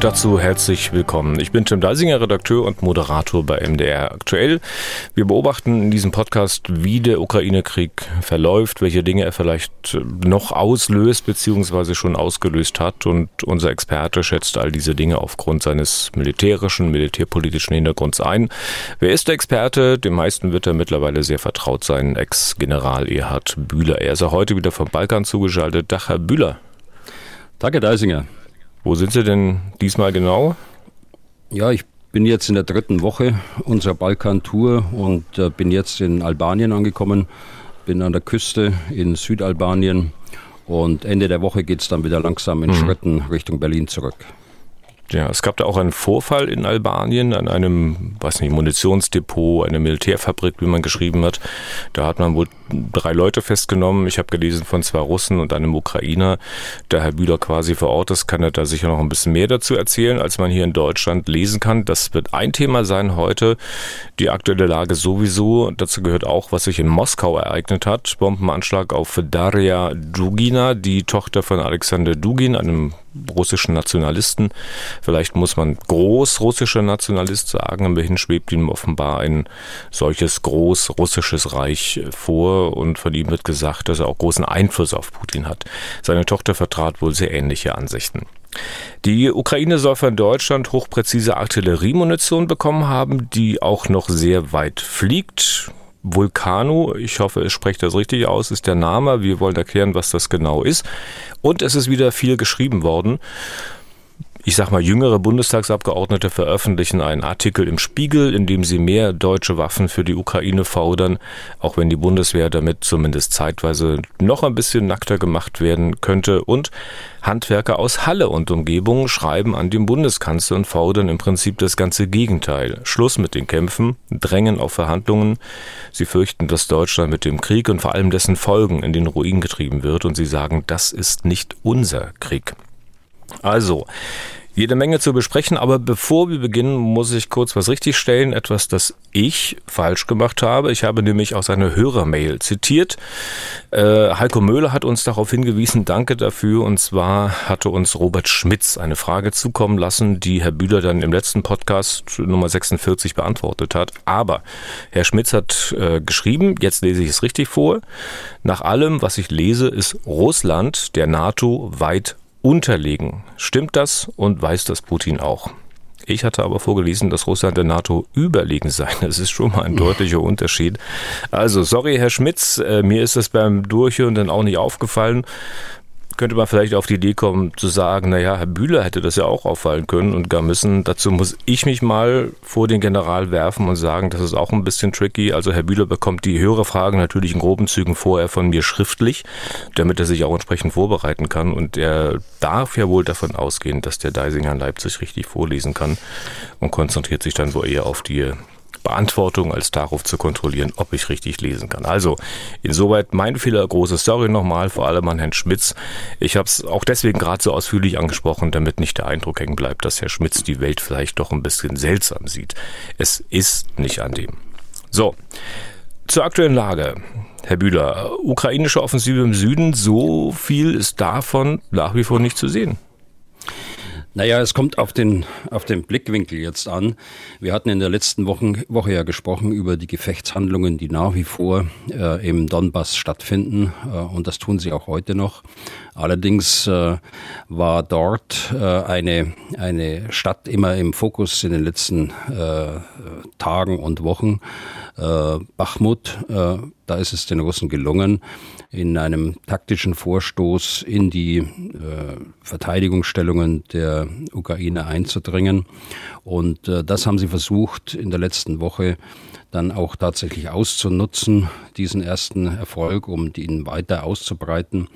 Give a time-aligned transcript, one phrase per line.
[0.00, 1.40] Dazu herzlich willkommen.
[1.40, 4.60] Ich bin Tim Deisinger, Redakteur und Moderator bei MDR aktuell.
[5.14, 7.90] Wir beobachten in diesem Podcast, wie der Ukraine-Krieg
[8.20, 11.94] verläuft, welche Dinge er vielleicht noch auslöst bzw.
[11.94, 13.06] schon ausgelöst hat.
[13.06, 18.50] Und unser Experte schätzt all diese Dinge aufgrund seines militärischen, militärpolitischen Hintergrunds ein.
[19.00, 19.98] Wer ist der Experte?
[19.98, 22.16] Den meisten wird er mittlerweile sehr vertraut sein.
[22.16, 24.02] Ex-General Erhard Bühler.
[24.02, 25.90] Er ist auch heute wieder vom Balkan zugeschaltet.
[25.90, 26.58] Dach, Herr Bühler.
[27.58, 28.26] Danke, Deisinger.
[28.86, 30.54] Wo sind Sie denn diesmal genau?
[31.50, 36.22] Ja, ich bin jetzt in der dritten Woche unserer Balkan-Tour und äh, bin jetzt in
[36.22, 37.26] Albanien angekommen.
[37.84, 40.12] Bin an der Küste in Südalbanien
[40.68, 42.74] und Ende der Woche geht es dann wieder langsam in mhm.
[42.74, 44.14] Schritten Richtung Berlin zurück.
[45.10, 49.80] Ja, es gab da auch einen Vorfall in Albanien an einem, weiß nicht, Munitionsdepot, eine
[49.80, 51.40] Militärfabrik, wie man geschrieben hat.
[51.92, 54.06] Da hat man wohl drei Leute festgenommen.
[54.06, 56.38] Ich habe gelesen von zwei Russen und einem Ukrainer.
[56.88, 59.46] Da Herr Bühler quasi vor Ort ist, kann er da sicher noch ein bisschen mehr
[59.46, 61.84] dazu erzählen, als man hier in Deutschland lesen kann.
[61.84, 63.56] Das wird ein Thema sein heute.
[64.18, 65.70] Die aktuelle Lage sowieso.
[65.70, 68.16] Dazu gehört auch, was sich in Moskau ereignet hat.
[68.18, 72.92] Bombenanschlag auf Daria Dugina, die Tochter von Alexander Dugin, einem
[73.34, 74.50] russischen Nationalisten.
[75.00, 77.86] Vielleicht muss man großrussischer Nationalist sagen.
[77.86, 79.48] Immerhin schwebt ihm offenbar ein
[79.90, 85.12] solches großrussisches Reich vor und von ihm wird gesagt, dass er auch großen Einfluss auf
[85.12, 85.64] Putin hat.
[86.02, 88.26] Seine Tochter vertrat wohl sehr ähnliche Ansichten.
[89.04, 95.70] Die Ukraine soll von Deutschland hochpräzise Artilleriemunition bekommen haben, die auch noch sehr weit fliegt.
[96.02, 99.22] Vulcano, ich hoffe, ich spreche das richtig aus, ist der Name.
[99.22, 100.84] Wir wollen erklären, was das genau ist.
[101.42, 103.18] Und es ist wieder viel geschrieben worden
[104.48, 109.56] ich sag mal, jüngere Bundestagsabgeordnete veröffentlichen einen Artikel im Spiegel, in dem sie mehr deutsche
[109.58, 111.18] Waffen für die Ukraine fordern,
[111.58, 116.44] auch wenn die Bundeswehr damit zumindest zeitweise noch ein bisschen nackter gemacht werden könnte.
[116.44, 116.70] Und
[117.22, 122.06] Handwerker aus Halle und Umgebung schreiben an den Bundeskanzler und fordern im Prinzip das ganze
[122.06, 122.80] Gegenteil.
[122.84, 125.38] Schluss mit den Kämpfen, drängen auf Verhandlungen.
[125.90, 129.40] Sie fürchten, dass Deutschland mit dem Krieg und vor allem dessen Folgen in den Ruin
[129.40, 132.54] getrieben wird und sie sagen, das ist nicht unser Krieg.
[133.42, 133.86] Also,
[134.56, 138.94] jede Menge zu besprechen, aber bevor wir beginnen, muss ich kurz was richtigstellen, etwas, das
[139.12, 140.72] ich falsch gemacht habe.
[140.72, 142.96] Ich habe nämlich aus einer Hörermail zitiert.
[143.70, 146.64] Äh, Heiko Möhler hat uns darauf hingewiesen, danke dafür.
[146.64, 151.12] Und zwar hatte uns Robert Schmitz eine Frage zukommen lassen, die Herr Bühler dann im
[151.12, 153.92] letzten Podcast Nummer 46 beantwortet hat.
[154.06, 154.42] Aber
[154.90, 157.82] Herr Schmitz hat äh, geschrieben, jetzt lese ich es richtig vor,
[158.42, 163.24] nach allem, was ich lese, ist Russland der NATO weit unterlegen.
[163.36, 165.50] Stimmt das und weiß das Putin auch?
[166.08, 168.86] Ich hatte aber vorgelesen, dass Russland der NATO überlegen sei.
[169.00, 170.78] Das ist schon mal ein deutlicher Unterschied.
[171.32, 175.24] Also, sorry, Herr Schmitz, äh, mir ist das beim Durchhören dann auch nicht aufgefallen
[176.16, 179.24] könnte man vielleicht auf die Idee kommen zu sagen, naja, Herr Bühler hätte das ja
[179.24, 180.84] auch auffallen können und gar müssen.
[180.84, 184.64] Dazu muss ich mich mal vor den General werfen und sagen, das ist auch ein
[184.64, 185.32] bisschen tricky.
[185.32, 189.24] Also Herr Bühler bekommt die höhere Frage natürlich in groben Zügen vorher von mir schriftlich,
[189.74, 191.52] damit er sich auch entsprechend vorbereiten kann.
[191.52, 195.98] Und er darf ja wohl davon ausgehen, dass der Deisinger in Leipzig richtig vorlesen kann
[196.60, 198.32] und konzentriert sich dann wohl eher auf die
[198.86, 201.84] Beantwortung als darauf zu kontrollieren, ob ich richtig lesen kann.
[201.84, 202.14] Also
[202.62, 205.74] insoweit mein Fehler, große Story nochmal, vor allem an Herrn Schmitz.
[206.20, 209.84] Ich habe es auch deswegen gerade so ausführlich angesprochen, damit nicht der Eindruck hängen bleibt,
[209.84, 212.54] dass Herr Schmitz die Welt vielleicht doch ein bisschen seltsam sieht.
[212.96, 214.34] Es ist nicht an dem.
[214.92, 215.16] So,
[216.06, 216.94] zur aktuellen Lage.
[217.42, 222.46] Herr Bühler, ukrainische Offensive im Süden, so viel ist davon nach wie vor nicht zu
[222.46, 222.78] sehen.
[224.16, 226.94] Naja, es kommt auf den, auf den Blickwinkel jetzt an.
[227.38, 231.22] Wir hatten in der letzten Woche, Woche ja gesprochen über die Gefechtshandlungen, die nach wie
[231.22, 233.74] vor äh, im Donbass stattfinden.
[233.84, 235.42] Äh, und das tun sie auch heute noch.
[235.94, 236.96] Allerdings äh,
[237.50, 242.80] war dort äh, eine, eine Stadt immer im Fokus in den letzten äh,
[243.36, 244.40] Tagen und Wochen.
[244.96, 248.22] Äh, Bachmut, da ist es den Russen gelungen,
[248.70, 251.46] in einem taktischen Vorstoß in die
[252.42, 255.66] Verteidigungsstellungen der Ukraine einzudringen.
[256.24, 258.96] Und äh, das haben sie versucht in der letzten Woche
[259.50, 264.88] dann auch tatsächlich auszunutzen, diesen ersten Erfolg, um ihn weiter auszubreiten.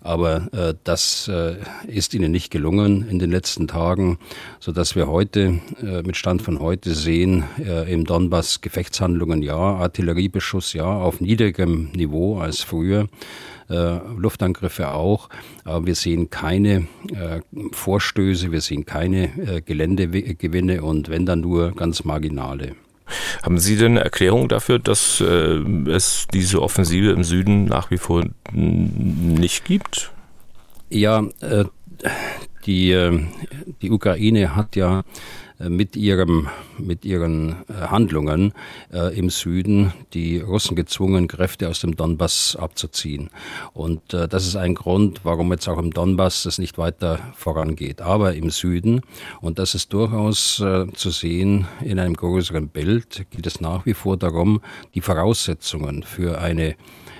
[0.00, 4.18] Aber äh, das äh, ist ihnen nicht gelungen in den letzten Tagen,
[4.58, 9.56] so dass wir heute äh, mit Stand von heute sehen, äh, im Donbass Gefechtshandlungen ja,
[9.56, 13.08] Artilleriebeschuss ja, auf niedrigem Niveau als früher.
[13.68, 15.28] Äh, Luftangriffe auch,
[15.64, 17.40] aber wir sehen keine äh,
[17.72, 22.76] Vorstöße, wir sehen keine äh, Geländegewinne und wenn dann nur ganz marginale.
[23.42, 25.24] Haben Sie denn eine Erklärung dafür, dass äh,
[25.90, 30.12] es diese Offensive im Süden nach wie vor nicht gibt?
[30.88, 31.64] Ja, äh,
[32.66, 33.26] die,
[33.82, 35.02] die Ukraine hat ja
[35.58, 36.48] mit, ihrem,
[36.78, 38.52] mit ihren äh, Handlungen
[38.92, 43.30] äh, im Süden die Russen gezwungen, Kräfte aus dem Donbass abzuziehen.
[43.72, 48.00] Und äh, das ist ein Grund, warum jetzt auch im Donbass das nicht weiter vorangeht.
[48.00, 49.00] Aber im Süden,
[49.40, 53.94] und das ist durchaus äh, zu sehen in einem größeren Bild, geht es nach wie
[53.94, 54.60] vor darum,
[54.94, 56.76] die Voraussetzungen für eine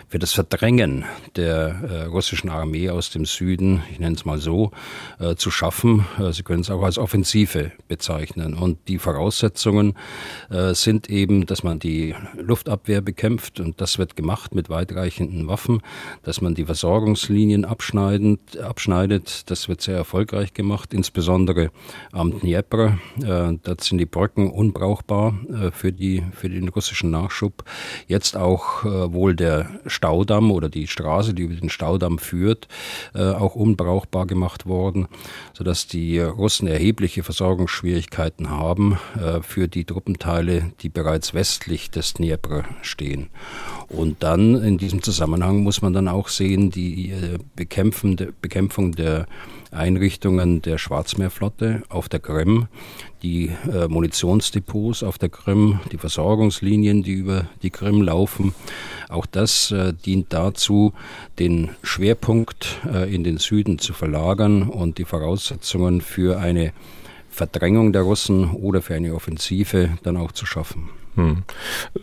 [0.09, 1.05] für das Verdrängen
[1.35, 4.71] der äh, russischen Armee aus dem Süden, ich nenne es mal so,
[5.19, 6.07] äh, zu schaffen.
[6.19, 8.55] Äh, Sie können es auch als Offensive bezeichnen.
[8.55, 9.95] Und die Voraussetzungen
[10.49, 15.83] äh, sind eben, dass man die Luftabwehr bekämpft und das wird gemacht mit weitreichenden Waffen,
[16.23, 19.51] dass man die Versorgungslinien abschneidend, abschneidet.
[19.51, 21.71] Das wird sehr erfolgreich gemacht, insbesondere
[22.13, 22.99] am Dnieper.
[23.23, 27.65] Äh, dort sind die Brücken unbrauchbar äh, für, die, für den russischen Nachschub.
[28.07, 32.69] Jetzt auch wohl der Staudamm oder die Straße, die über den Staudamm führt,
[33.15, 35.09] äh, auch unbrauchbar gemacht worden,
[35.55, 42.65] sodass die Russen erhebliche Versorgungsschwierigkeiten haben äh, für die Truppenteile, die bereits westlich des Dnieper
[42.83, 43.31] stehen.
[43.89, 49.27] Und dann in diesem Zusammenhang muss man dann auch sehen, die äh, Bekämpfung der
[49.71, 52.69] Einrichtungen der Schwarzmeerflotte auf der Krim,
[53.27, 58.55] die äh, Munitionsdepots auf der Krim, die Versorgungslinien, die über die Krim laufen.
[59.09, 60.93] Auch das äh, dient dazu,
[61.41, 66.73] den Schwerpunkt äh, in den Süden zu verlagern und die Voraussetzungen für eine
[67.29, 70.89] Verdrängung der Russen oder für eine Offensive dann auch zu schaffen.
[71.17, 71.45] Hm.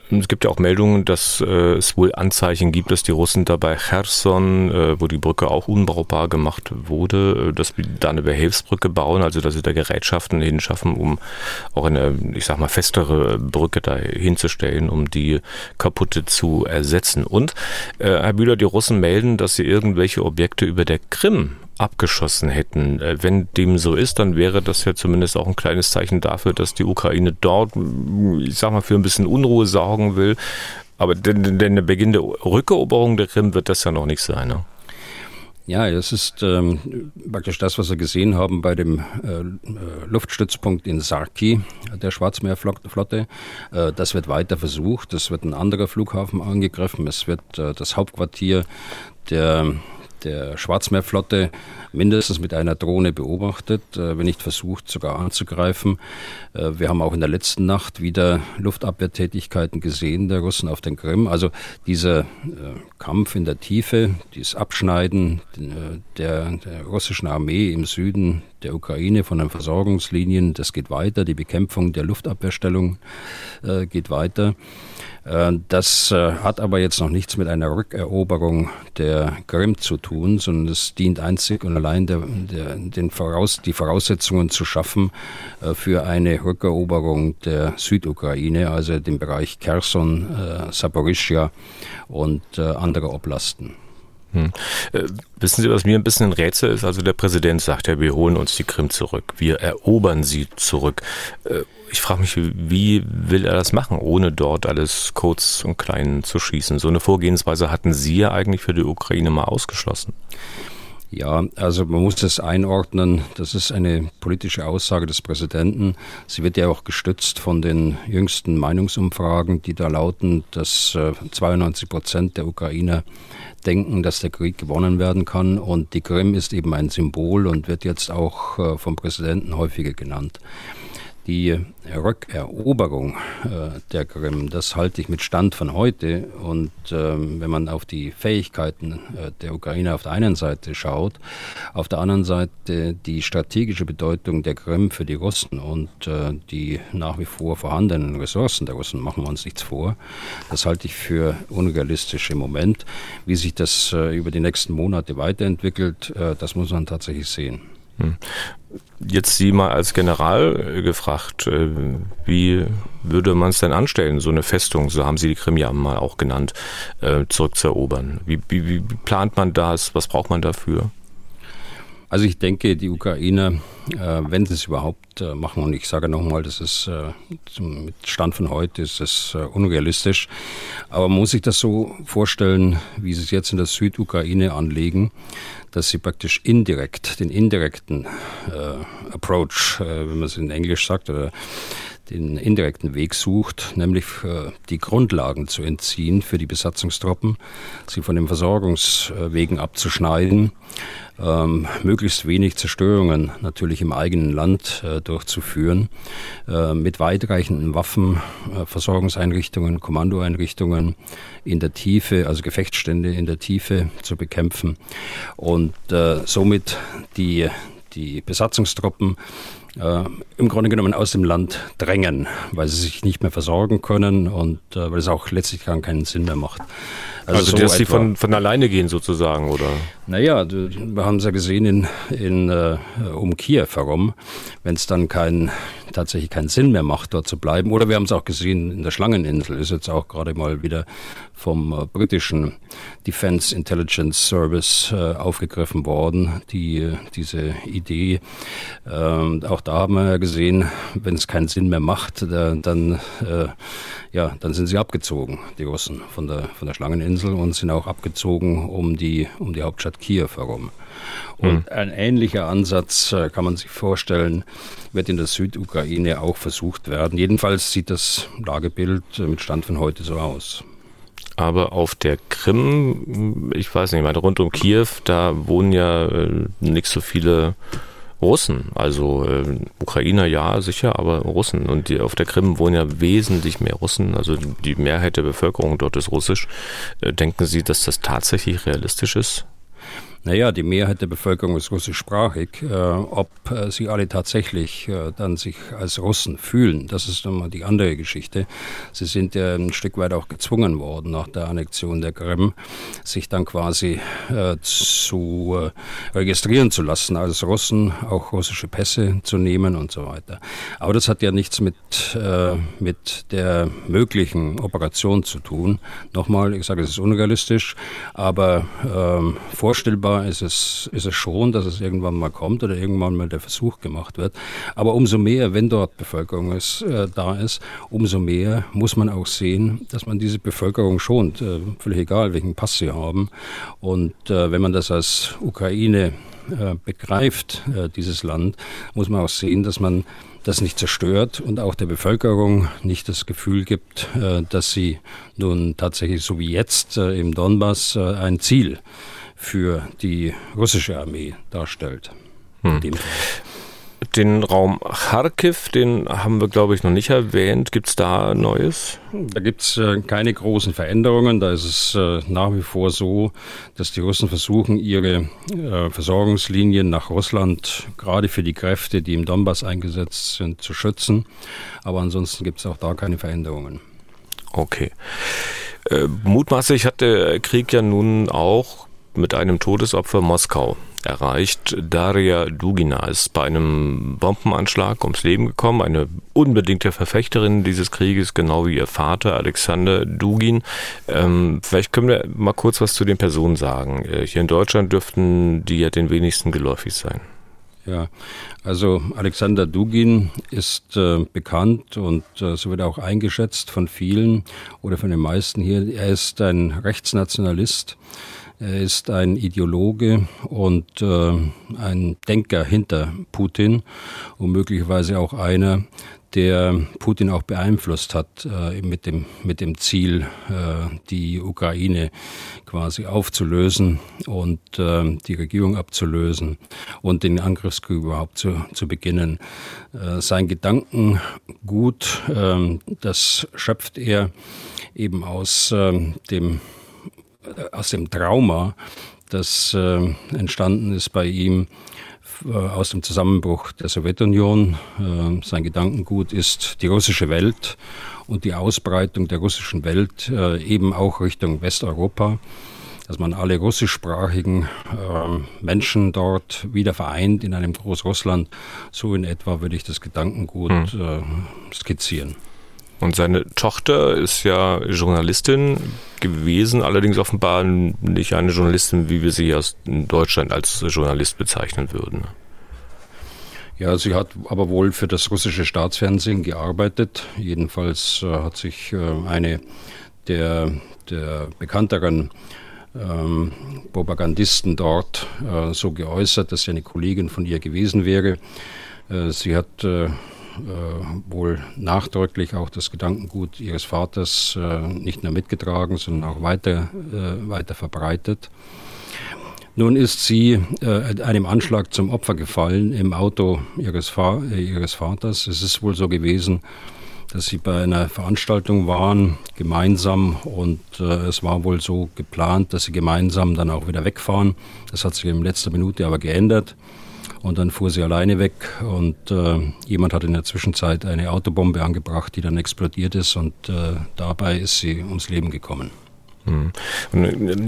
[0.09, 3.77] Es gibt ja auch Meldungen, dass äh, es wohl Anzeichen gibt, dass die Russen dabei
[3.77, 8.89] Cherson, äh, wo die Brücke auch unbrauchbar gemacht wurde, äh, dass wir da eine Behelfsbrücke
[8.89, 11.19] bauen, also dass sie da Gerätschaften hinschaffen, um
[11.75, 15.41] auch eine, ich sag mal, festere Brücke da hinzustellen, um die
[15.77, 17.23] kaputte zu ersetzen.
[17.23, 17.53] Und,
[17.99, 23.01] äh, Herr Bühler, die Russen melden, dass sie irgendwelche Objekte über der Krim abgeschossen hätten.
[23.01, 26.53] Äh, wenn dem so ist, dann wäre das ja zumindest auch ein kleines Zeichen dafür,
[26.53, 27.73] dass die Ukraine dort,
[28.39, 30.35] ich sag mal, für ein bisschen Unruhe sorgen will.
[30.97, 34.47] Aber denn, denn der Beginn der Rückeroberung der Krim wird das ja noch nicht sein.
[34.47, 34.65] Ne?
[35.65, 39.43] Ja, das ist ähm, praktisch das, was wir gesehen haben bei dem äh,
[40.07, 41.61] Luftstützpunkt in Sarki
[41.93, 43.27] der Schwarzmeerflotte.
[43.71, 45.13] Äh, das wird weiter versucht.
[45.13, 47.07] Es wird ein anderer Flughafen angegriffen.
[47.07, 48.65] Es wird äh, das Hauptquartier
[49.29, 49.73] der
[50.23, 51.51] der Schwarzmeerflotte
[51.91, 55.99] mindestens mit einer Drohne beobachtet, äh, wenn nicht versucht, sogar anzugreifen.
[56.53, 60.95] Äh, wir haben auch in der letzten Nacht wieder Luftabwehrtätigkeiten gesehen der Russen auf den
[60.95, 61.27] Krim.
[61.27, 61.51] Also
[61.85, 62.25] dieser äh,
[62.97, 65.41] Kampf in der Tiefe, dieses Abschneiden
[66.17, 71.25] der, der russischen Armee im Süden der Ukraine von den Versorgungslinien, das geht weiter.
[71.25, 72.97] Die Bekämpfung der Luftabwehrstellung
[73.89, 74.55] geht weiter.
[75.25, 80.39] Äh, das äh, hat aber jetzt noch nichts mit einer Rückeroberung der Krim zu tun,
[80.39, 85.11] sondern es dient einzig und allein der, der, den Voraus, die Voraussetzungen zu schaffen
[85.61, 90.27] äh, für eine Rückeroberung der Südukraine, also den Bereich Kherson,
[90.71, 91.51] Saporischia
[92.07, 93.82] und andere Oblasten.
[94.33, 94.51] Hm.
[94.91, 95.03] Äh,
[95.39, 96.83] wissen Sie, was mir ein bisschen ein Rätsel ist?
[96.83, 101.01] Also der Präsident sagt ja, wir holen uns die Krim zurück, wir erobern sie zurück.
[101.45, 106.23] Äh, ich frage mich, wie will er das machen, ohne dort alles kurz und klein
[106.23, 106.79] zu schießen?
[106.79, 110.13] So eine Vorgehensweise hatten Sie ja eigentlich für die Ukraine mal ausgeschlossen.
[111.15, 113.21] Ja, also man muss das einordnen.
[113.35, 115.95] Das ist eine politische Aussage des Präsidenten.
[116.25, 120.97] Sie wird ja auch gestützt von den jüngsten Meinungsumfragen, die da lauten, dass
[121.31, 123.03] 92 äh, Prozent der Ukrainer
[123.63, 125.59] denken, dass der Krieg gewonnen werden kann.
[125.59, 129.93] Und die Krim ist eben ein Symbol und wird jetzt auch äh, vom Präsidenten häufiger
[129.93, 130.39] genannt.
[131.25, 131.57] Die
[131.95, 133.15] Rückeroberung
[133.45, 136.27] äh, der Krim, das halte ich mit Stand von heute.
[136.43, 141.13] Und ähm, wenn man auf die Fähigkeiten äh, der Ukraine auf der einen Seite schaut,
[141.73, 146.81] auf der anderen Seite die strategische Bedeutung der Krim für die Russen und äh, die
[146.91, 149.95] nach wie vor vorhandenen Ressourcen der Russen, machen wir uns nichts vor.
[150.49, 152.85] Das halte ich für unrealistisch im Moment.
[153.25, 157.72] Wie sich das äh, über die nächsten Monate weiterentwickelt, äh, das muss man tatsächlich sehen.
[157.97, 158.17] Hm.
[159.05, 161.69] Jetzt Sie mal als General äh, gefragt, äh,
[162.25, 162.65] wie
[163.03, 165.97] würde man es denn anstellen, so eine Festung, so haben Sie die Krim ja mal
[165.97, 166.53] auch genannt,
[167.01, 168.21] äh, zurückzuerobern?
[168.25, 169.93] Wie, wie, wie plant man das?
[169.93, 170.89] Was braucht man dafür?
[172.09, 173.53] Also ich denke, die Ukrainer,
[173.87, 176.87] wenn sie es überhaupt machen, und ich sage nochmal, das ist
[177.59, 180.27] mit Stand von heute ist es unrealistisch,
[180.91, 185.11] aber man muss sich das so vorstellen, wie sie es jetzt in der Südukraine anlegen,
[185.73, 188.05] dass sie praktisch indirekt, den indirekten
[188.47, 191.31] äh, Approach, äh, wenn man es in Englisch sagt, oder
[192.09, 194.05] den indirekten Weg sucht, nämlich
[194.69, 197.37] die Grundlagen zu entziehen für die Besatzungstruppen,
[197.87, 200.51] sie von den Versorgungswegen abzuschneiden,
[201.19, 205.89] ähm, möglichst wenig Zerstörungen natürlich im eigenen Land äh, durchzuführen,
[206.47, 208.21] äh, mit weitreichenden Waffen,
[208.55, 210.95] äh, Versorgungseinrichtungen, Kommandoeinrichtungen
[211.45, 214.77] in der Tiefe, also Gefechtsstände in der Tiefe zu bekämpfen.
[215.35, 216.77] Und äh, somit
[217.17, 217.47] die,
[217.93, 219.17] die Besatzungstruppen
[219.79, 220.03] äh,
[220.37, 224.59] im Grunde genommen aus dem Land drängen, weil sie sich nicht mehr versorgen können und
[224.75, 226.61] äh, weil es auch letztlich gar keinen Sinn mehr macht.
[227.25, 229.67] Also, also so dass sie von, von alleine gehen sozusagen, oder?
[230.07, 232.77] Naja, wir haben es ja gesehen in, in, uh,
[233.15, 234.13] um Kiew herum,
[234.63, 235.49] wenn es dann kein,
[235.91, 237.71] tatsächlich keinen Sinn mehr macht, dort zu bleiben.
[237.71, 240.85] Oder wir haben es auch gesehen in der Schlangeninsel, ist jetzt auch gerade mal wieder
[241.33, 242.53] vom uh, britischen
[243.05, 248.19] Defense Intelligence Service uh, aufgegriffen worden, die, diese Idee.
[248.89, 252.99] Ähm, auch da haben wir ja gesehen, wenn es keinen Sinn mehr macht, dann,
[254.11, 257.87] ja, dann sind sie abgezogen, die Russen, von der, von der Schlangeninsel und sind auch
[257.87, 260.71] abgezogen um die, um die Hauptstadt Kiew herum.
[261.37, 261.63] Und mhm.
[261.71, 264.43] ein ähnlicher Ansatz äh, kann man sich vorstellen,
[264.91, 265.72] wird in der Südukraine
[266.21, 267.17] auch versucht werden.
[267.17, 270.63] Jedenfalls sieht das Lagebild mit Stand von heute so aus.
[271.35, 276.45] Aber auf der Krim, ich weiß nicht, meine rund um Kiew, da wohnen ja äh,
[276.59, 277.55] nicht so viele
[278.21, 281.65] Russen, also äh, Ukrainer ja sicher, aber Russen.
[281.67, 285.77] Und die, auf der Krim wohnen ja wesentlich mehr Russen, also die Mehrheit der Bevölkerung
[285.77, 286.47] dort ist russisch.
[287.01, 289.45] Äh, denken Sie, dass das tatsächlich realistisch ist?
[290.25, 292.63] Naja, die Mehrheit der Bevölkerung ist russischsprachig.
[292.63, 297.49] Äh, ob äh, sie alle tatsächlich äh, dann sich als Russen fühlen, das ist nochmal
[297.49, 298.47] die andere Geschichte.
[298.93, 302.53] Sie sind ja ein Stück weit auch gezwungen worden nach der Annexion der Krim,
[303.03, 303.99] sich dann quasi
[304.29, 310.05] äh, zu äh, registrieren zu lassen als Russen, auch russische Pässe zu nehmen und so
[310.05, 310.39] weiter.
[310.79, 311.75] Aber das hat ja nichts mit,
[312.15, 315.79] äh, mit der möglichen Operation zu tun.
[316.13, 317.75] Nochmal, ich sage, es ist unrealistisch,
[318.13, 322.75] aber ähm, vorstellbar absehbar ist es, ist es schon, dass es irgendwann mal kommt oder
[322.75, 324.33] irgendwann mal der Versuch gemacht wird.
[324.75, 329.27] Aber umso mehr, wenn dort Bevölkerung ist, äh, da ist, umso mehr muss man auch
[329.27, 331.41] sehen, dass man diese Bevölkerung schont.
[331.41, 333.29] Äh, völlig egal, welchen Pass sie haben.
[333.79, 336.13] Und äh, wenn man das als Ukraine
[336.51, 338.55] äh, begreift, äh, dieses Land,
[338.93, 340.03] muss man auch sehen, dass man
[340.43, 344.99] das nicht zerstört und auch der Bevölkerung nicht das Gefühl gibt, äh, dass sie
[345.37, 348.79] nun tatsächlich so wie jetzt im Donbass ein Ziel
[349.43, 352.11] für die russische Armee darstellt.
[352.63, 352.79] Hm.
[354.15, 357.71] Den Raum Kharkiv, den haben wir, glaube ich, noch nicht erwähnt.
[357.71, 358.99] Gibt es da Neues?
[359.11, 361.39] Da gibt es äh, keine großen Veränderungen.
[361.39, 363.31] Da ist es äh, nach wie vor so,
[363.75, 369.25] dass die Russen versuchen, ihre äh, Versorgungslinien nach Russland, gerade für die Kräfte, die im
[369.25, 371.25] Donbass eingesetzt sind, zu schützen.
[371.83, 373.79] Aber ansonsten gibt es auch da keine Veränderungen.
[374.51, 374.91] Okay.
[375.89, 381.75] Äh, mutmaßlich hat der Krieg ja nun auch mit einem Todesopfer Moskau erreicht.
[381.81, 388.65] Daria Dugina ist bei einem Bombenanschlag ums Leben gekommen, eine unbedingte Verfechterin dieses Krieges, genau
[388.65, 390.63] wie ihr Vater Alexander Dugin.
[391.07, 394.05] Ähm, vielleicht können wir mal kurz was zu den Personen sagen.
[394.05, 397.21] Äh, hier in Deutschland dürften die ja den wenigsten geläufig sein.
[397.85, 398.07] Ja,
[398.63, 404.45] also Alexander Dugin ist äh, bekannt und äh, so wird er auch eingeschätzt von vielen
[404.81, 405.93] oder von den meisten hier.
[405.93, 407.97] Er ist ein Rechtsnationalist
[408.59, 411.31] er ist ein Ideologe und äh,
[411.77, 413.83] ein Denker hinter Putin
[414.37, 415.83] und möglicherweise auch einer,
[416.33, 422.11] der Putin auch beeinflusst hat äh, mit, dem, mit dem Ziel, äh, die Ukraine
[422.65, 426.57] quasi aufzulösen und äh, die Regierung abzulösen
[427.01, 429.39] und den Angriffskrieg überhaupt zu, zu beginnen.
[429.93, 434.31] Äh, sein Gedankengut, äh, das schöpft er
[434.95, 436.61] eben aus äh, dem
[437.71, 438.75] aus dem Trauma,
[439.29, 441.67] das äh, entstanden ist bei ihm
[442.45, 444.77] äh, aus dem Zusammenbruch der Sowjetunion.
[444.99, 447.77] Äh, sein Gedankengut ist die russische Welt
[448.27, 452.39] und die Ausbreitung der russischen Welt äh, eben auch Richtung Westeuropa
[453.07, 458.49] dass man alle russischsprachigen äh, Menschen dort wieder vereint in einem Großrussland.
[458.91, 461.01] So in etwa würde ich das Gedankengut hm.
[461.01, 462.35] äh, skizzieren.
[462.99, 465.77] Und seine Tochter ist ja Journalistin
[466.21, 472.23] gewesen, allerdings offenbar nicht eine Journalistin, wie wir sie aus Deutschland als Journalist bezeichnen würden.
[473.79, 477.25] Ja, sie hat aber wohl für das russische Staatsfernsehen gearbeitet.
[477.37, 479.59] Jedenfalls äh, hat sich äh, eine
[480.27, 480.71] der,
[481.09, 482.29] der bekannteren
[482.95, 483.51] ähm,
[483.91, 488.37] Propagandisten dort äh, so geäußert, dass sie eine Kollegin von ihr gewesen wäre.
[489.09, 489.83] Äh, sie hat
[490.57, 496.89] äh, wohl nachdrücklich auch das Gedankengut ihres Vaters äh, nicht nur mitgetragen, sondern auch weiter,
[497.11, 498.49] äh, weiter verbreitet.
[499.75, 505.47] Nun ist sie äh, einem Anschlag zum Opfer gefallen im Auto ihres, Fa ihres Vaters.
[505.47, 506.61] Es ist wohl so gewesen,
[507.31, 512.83] dass sie bei einer Veranstaltung waren, gemeinsam, und äh, es war wohl so geplant, dass
[512.83, 514.53] sie gemeinsam dann auch wieder wegfahren.
[514.91, 516.75] Das hat sich in letzter Minute aber geändert.
[517.43, 521.83] Und dann fuhr sie alleine weg und äh, jemand hat in der Zwischenzeit eine Autobombe
[521.83, 525.91] angebracht, die dann explodiert ist und äh, dabei ist sie ums Leben gekommen.
[526.45, 526.73] Hm.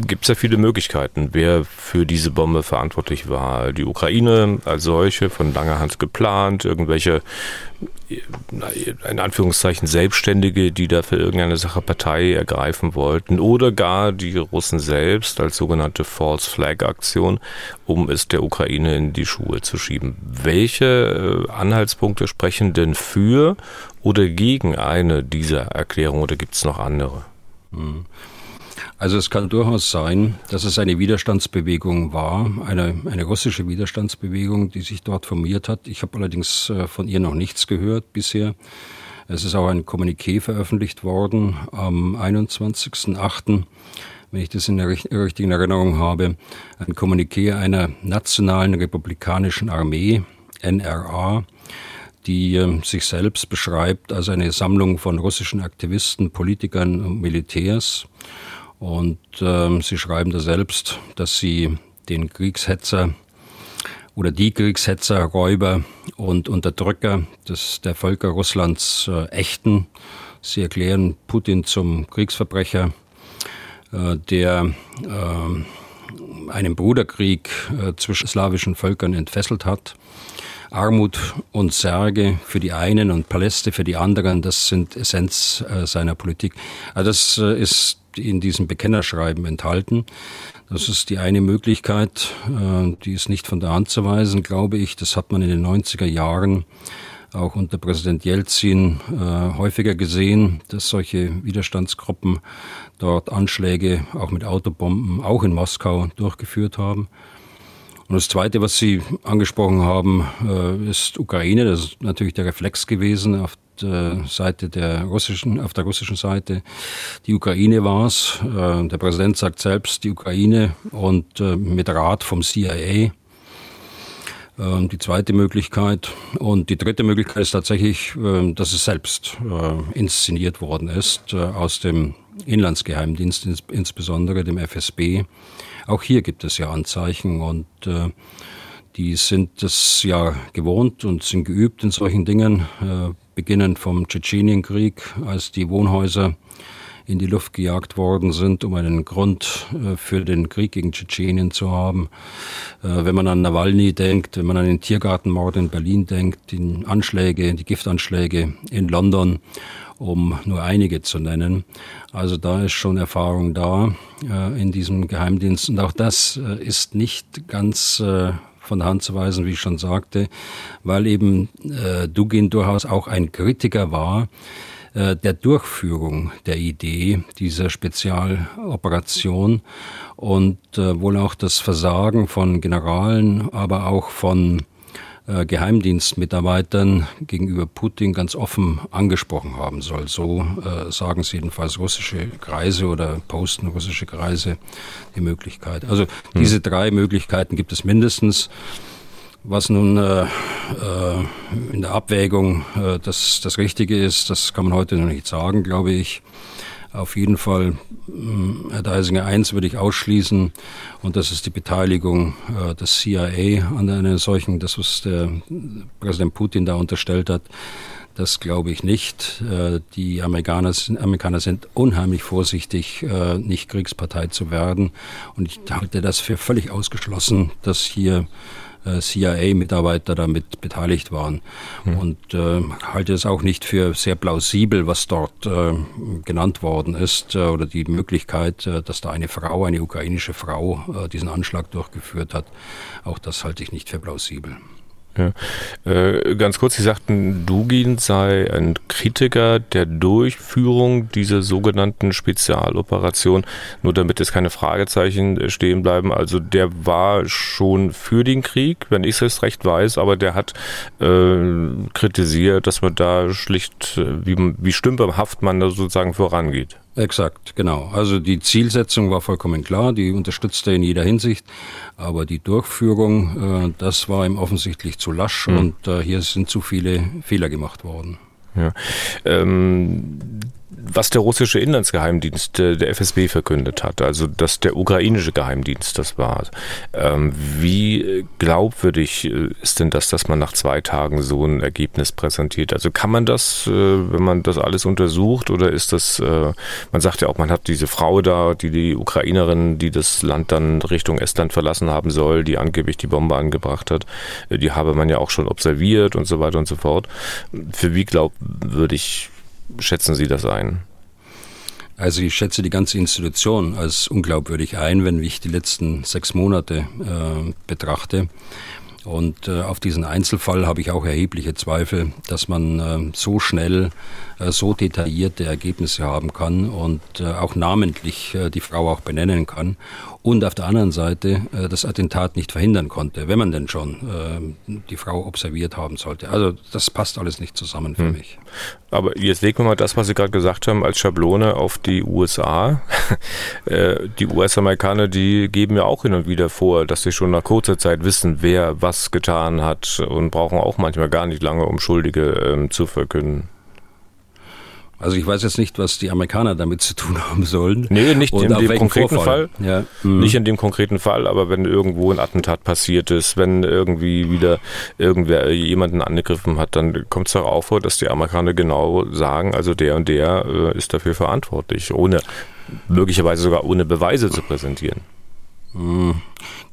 [0.06, 3.72] Gibt es ja viele Möglichkeiten, wer für diese Bombe verantwortlich war.
[3.72, 7.22] Die Ukraine als solche, von langer Hand geplant, irgendwelche,
[8.10, 14.80] in Anführungszeichen, Selbstständige, die da für irgendeine Sache Partei ergreifen wollten, oder gar die Russen
[14.80, 17.40] selbst als sogenannte False Flag Aktion,
[17.86, 20.18] um es der Ukraine in die Schuhe zu schieben.
[20.22, 23.56] Welche äh, Anhaltspunkte sprechen denn für
[24.02, 27.24] oder gegen eine dieser Erklärungen oder gibt es noch andere?
[27.72, 28.06] Hm.
[28.98, 34.82] Also es kann durchaus sein, dass es eine Widerstandsbewegung war, eine, eine russische Widerstandsbewegung, die
[34.82, 35.88] sich dort formiert hat.
[35.88, 38.56] Ich habe allerdings äh, von ihr noch nichts gehört bisher.
[39.28, 43.64] Es ist auch ein Kommuniqué veröffentlicht worden am 21.08.,
[44.32, 46.36] wenn ich das in der richtigen Erinnerung habe,
[46.80, 50.24] ein Kommuniqué einer nationalen republikanischen Armee,
[50.62, 51.46] NRA,
[52.28, 58.08] die äh, sich selbst beschreibt als eine Sammlung von russischen Aktivisten, Politikern und Militärs.
[58.80, 61.78] Und ähm, sie schreiben da selbst, dass sie
[62.10, 63.14] den Kriegshetzer
[64.16, 65.84] oder die Kriegshetzer, Räuber
[66.16, 69.88] und Unterdrücker des, der Völker Russlands äh, ächten.
[70.42, 72.94] Sie erklären Putin zum Kriegsverbrecher,
[73.92, 74.72] äh, der
[75.04, 79.96] äh, einen Bruderkrieg äh, zwischen slawischen Völkern entfesselt hat.
[80.72, 85.86] Armut und Särge für die einen und Paläste für die anderen, das sind Essenz äh,
[85.86, 86.54] seiner Politik.
[86.94, 90.06] Also das äh, ist in diesem Bekennerschreiben enthalten.
[90.70, 94.78] Das ist die eine Möglichkeit, äh, die ist nicht von der Hand zu weisen, glaube
[94.78, 94.96] ich.
[94.96, 96.66] Das hat man in den 90er Jahren
[97.34, 102.40] auch unter Präsident Jelzin äh, häufiger gesehen, dass solche Widerstandsgruppen
[102.98, 107.08] dort Anschläge auch mit Autobomben, auch in Moskau, durchgeführt haben.
[108.08, 111.66] Und das Zweite, was Sie angesprochen haben, äh, ist Ukraine.
[111.66, 116.62] Das ist natürlich der Reflex gewesen auf Seite der russischen, auf der russischen Seite.
[117.26, 118.40] Die Ukraine war es.
[118.44, 123.12] Äh, der Präsident sagt selbst die Ukraine und äh, mit Rat vom CIA.
[124.58, 129.36] Die zweite Möglichkeit und die dritte Möglichkeit ist tatsächlich, dass es selbst
[129.94, 135.26] inszeniert worden ist aus dem Inlandsgeheimdienst, insbesondere dem FSB
[135.88, 138.10] auch hier gibt es ja Anzeichen und äh,
[138.96, 145.02] die sind es ja gewohnt und sind geübt in solchen Dingen, äh, beginnend vom Tschetschenienkrieg,
[145.26, 146.36] als die Wohnhäuser
[147.06, 151.52] in die Luft gejagt worden sind, um einen Grund äh, für den Krieg gegen Tschetschenien
[151.52, 152.10] zu haben.
[152.84, 156.84] Äh, wenn man an Nawalny denkt, wenn man an den Tiergartenmord in Berlin denkt, die
[156.86, 159.40] Anschläge, die Giftanschläge in London
[159.98, 161.64] um nur einige zu nennen.
[162.12, 163.96] Also da ist schon Erfahrung da
[164.30, 165.70] äh, in diesem Geheimdienst.
[165.70, 168.04] Und auch das ist nicht ganz
[168.68, 170.28] von der Hand zu weisen, wie ich schon sagte,
[170.84, 174.28] weil eben äh, Dugin durchaus auch ein Kritiker war
[174.94, 179.62] äh, der Durchführung der Idee dieser Spezialoperation
[180.16, 184.64] und äh, wohl auch das Versagen von Generalen, aber auch von
[185.28, 190.08] äh, Geheimdienstmitarbeitern gegenüber Putin ganz offen angesprochen haben soll.
[190.08, 194.58] So äh, sagen es jedenfalls russische Kreise oder posten russische Kreise
[195.16, 195.86] die Möglichkeit.
[195.86, 196.10] Also hm.
[196.36, 198.50] diese drei Möglichkeiten gibt es mindestens.
[199.48, 200.26] Was nun äh, äh,
[201.72, 205.64] in der Abwägung äh, das, das Richtige ist, das kann man heute noch nicht sagen,
[205.64, 206.24] glaube ich.
[206.96, 207.78] Auf jeden Fall,
[208.08, 210.52] hm, Herr Deisinger, eins würde ich ausschließen,
[211.02, 215.30] und das ist die Beteiligung äh, des CIA an einer solchen, das was der
[216.00, 217.42] Präsident Putin da unterstellt hat.
[218.16, 219.44] Das glaube ich nicht.
[219.52, 224.92] Äh, die Amerikaner, Amerikaner sind unheimlich vorsichtig, äh, nicht Kriegspartei zu werden.
[225.36, 228.26] Und ich halte das für völlig ausgeschlossen, dass hier
[228.86, 231.42] CIA-Mitarbeiter damit beteiligt waren.
[231.84, 231.98] Hm.
[231.98, 235.74] Und äh, halte es auch nicht für sehr plausibel, was dort äh,
[236.24, 240.84] genannt worden ist, äh, oder die Möglichkeit, äh, dass da eine Frau, eine ukrainische Frau,
[241.04, 242.46] äh, diesen Anschlag durchgeführt hat.
[243.04, 244.58] Auch das halte ich nicht für plausibel.
[245.18, 245.32] Ja.
[245.90, 253.46] Äh, ganz kurz, Sie sagten, Dugin sei ein Kritiker der Durchführung dieser sogenannten Spezialoperation,
[253.82, 256.12] nur damit es keine Fragezeichen stehen bleiben.
[256.12, 260.54] Also der war schon für den Krieg, wenn ich es recht weiß, aber der hat
[261.00, 261.46] äh,
[261.94, 266.78] kritisiert, dass man da schlicht, äh, wie, wie stümperhaft man da sozusagen vorangeht.
[266.96, 267.92] Exakt, genau.
[267.94, 271.46] Also die Zielsetzung war vollkommen klar, die unterstützte in jeder Hinsicht,
[271.98, 275.58] aber die Durchführung, äh, das war ihm offensichtlich zu lasch mhm.
[275.58, 278.18] und äh, hier sind zu viele Fehler gemacht worden.
[278.56, 278.72] Ja.
[279.26, 280.20] Ähm,
[280.78, 286.18] was der russische Inlandsgeheimdienst äh, der FSB verkündet hat, also dass der ukrainische Geheimdienst das
[286.18, 286.44] war.
[286.94, 292.12] Ähm, wie glaubwürdig äh, ist denn das, dass man nach zwei Tagen so ein Ergebnis
[292.12, 292.74] präsentiert?
[292.74, 297.22] Also kann man das, äh, wenn man das alles untersucht, oder ist das, man sagt
[297.22, 301.20] ja auch, man hat diese Frau da, die die Ukrainerin, die das Land dann Richtung
[301.20, 304.06] Estland verlassen haben soll, die angeblich die Bombe angebracht hat,
[304.50, 307.08] die habe man ja auch schon observiert und so weiter und so fort.
[307.72, 309.30] Für wie glaubwürdig
[309.80, 310.82] schätzen Sie das ein?
[311.98, 316.88] Also ich schätze die ganze Institution als unglaubwürdig ein, wenn ich die letzten sechs Monate
[317.00, 318.28] äh, betrachte.
[319.06, 323.92] Und äh, auf diesen Einzelfall habe ich auch erhebliche Zweifel, dass man äh, so schnell
[324.40, 329.46] äh, so detaillierte Ergebnisse haben kann und äh, auch namentlich äh, die Frau auch benennen
[329.46, 329.78] kann
[330.26, 334.56] und auf der anderen Seite äh, das Attentat nicht verhindern konnte, wenn man denn schon
[334.90, 336.30] die Frau observiert haben sollte.
[336.30, 338.14] Also das passt alles nicht zusammen für hm.
[338.14, 338.40] mich.
[338.90, 342.02] Aber jetzt legen wir mal das, was Sie gerade gesagt haben, als Schablone auf die
[342.04, 342.82] USA.
[343.70, 347.78] die US-Amerikaner, die geben ja auch hin und wieder vor, dass sie schon nach kurzer
[347.78, 352.32] Zeit wissen, wer was getan hat und brauchen auch manchmal gar nicht lange, um Schuldige
[352.32, 353.50] ähm, zu verkünden.
[355.06, 357.86] Also ich weiß jetzt nicht, was die Amerikaner damit zu tun haben sollen.
[357.92, 359.50] Nee, nicht in dem konkreten Vorfall.
[359.50, 359.66] Fall.
[359.66, 359.84] Ja.
[360.02, 360.20] Mhm.
[360.20, 364.60] Nicht in dem konkreten Fall, aber wenn irgendwo ein Attentat passiert ist, wenn irgendwie wieder
[364.98, 369.54] irgendwer jemanden angegriffen hat, dann kommt es doch auch vor, dass die Amerikaner genau sagen,
[369.54, 372.22] also der und der äh, ist dafür verantwortlich, ohne
[372.88, 375.02] möglicherweise sogar ohne Beweise zu präsentieren.
[375.76, 376.22] Mhm.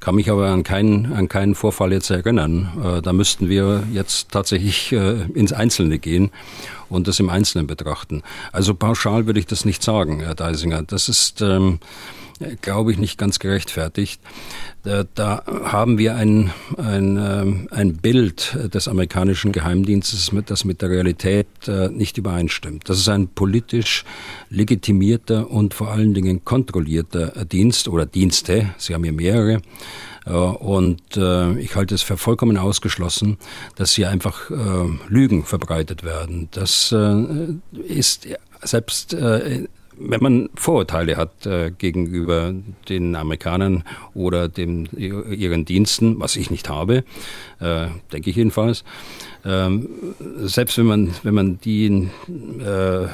[0.00, 2.68] Kann mich aber an keinen, an keinen Vorfall jetzt erinnern.
[2.82, 6.30] Äh, da müssten wir jetzt tatsächlich äh, ins Einzelne gehen
[6.88, 8.22] und das im Einzelnen betrachten.
[8.52, 10.82] Also pauschal würde ich das nicht sagen, Herr Deisinger.
[10.82, 11.78] Das ist, ähm,
[12.60, 14.20] glaube ich, nicht ganz gerechtfertigt.
[14.82, 21.46] Da, haben wir ein, ein, ähm, ein Bild des amerikanischen Geheimdienstes, das mit der Realität
[21.68, 22.88] äh, nicht übereinstimmt.
[22.88, 24.04] Das ist ein politisch
[24.48, 28.74] legitimierter und vor allen Dingen kontrollierter Dienst oder Dienste.
[28.76, 29.62] Sie haben hier mehrere
[30.24, 33.38] und äh, ich halte es für vollkommen ausgeschlossen,
[33.76, 34.54] dass hier einfach äh,
[35.08, 36.48] Lügen verbreitet werden.
[36.52, 38.28] Das äh, ist
[38.62, 39.16] selbst
[40.08, 42.54] wenn man Vorurteile hat äh, gegenüber
[42.88, 43.84] den Amerikanern
[44.14, 47.04] oder dem, ihren Diensten, was ich nicht habe,
[47.60, 48.84] äh, denke ich jedenfalls,
[49.44, 49.88] ähm,
[50.38, 53.08] selbst wenn man, wenn man die, äh,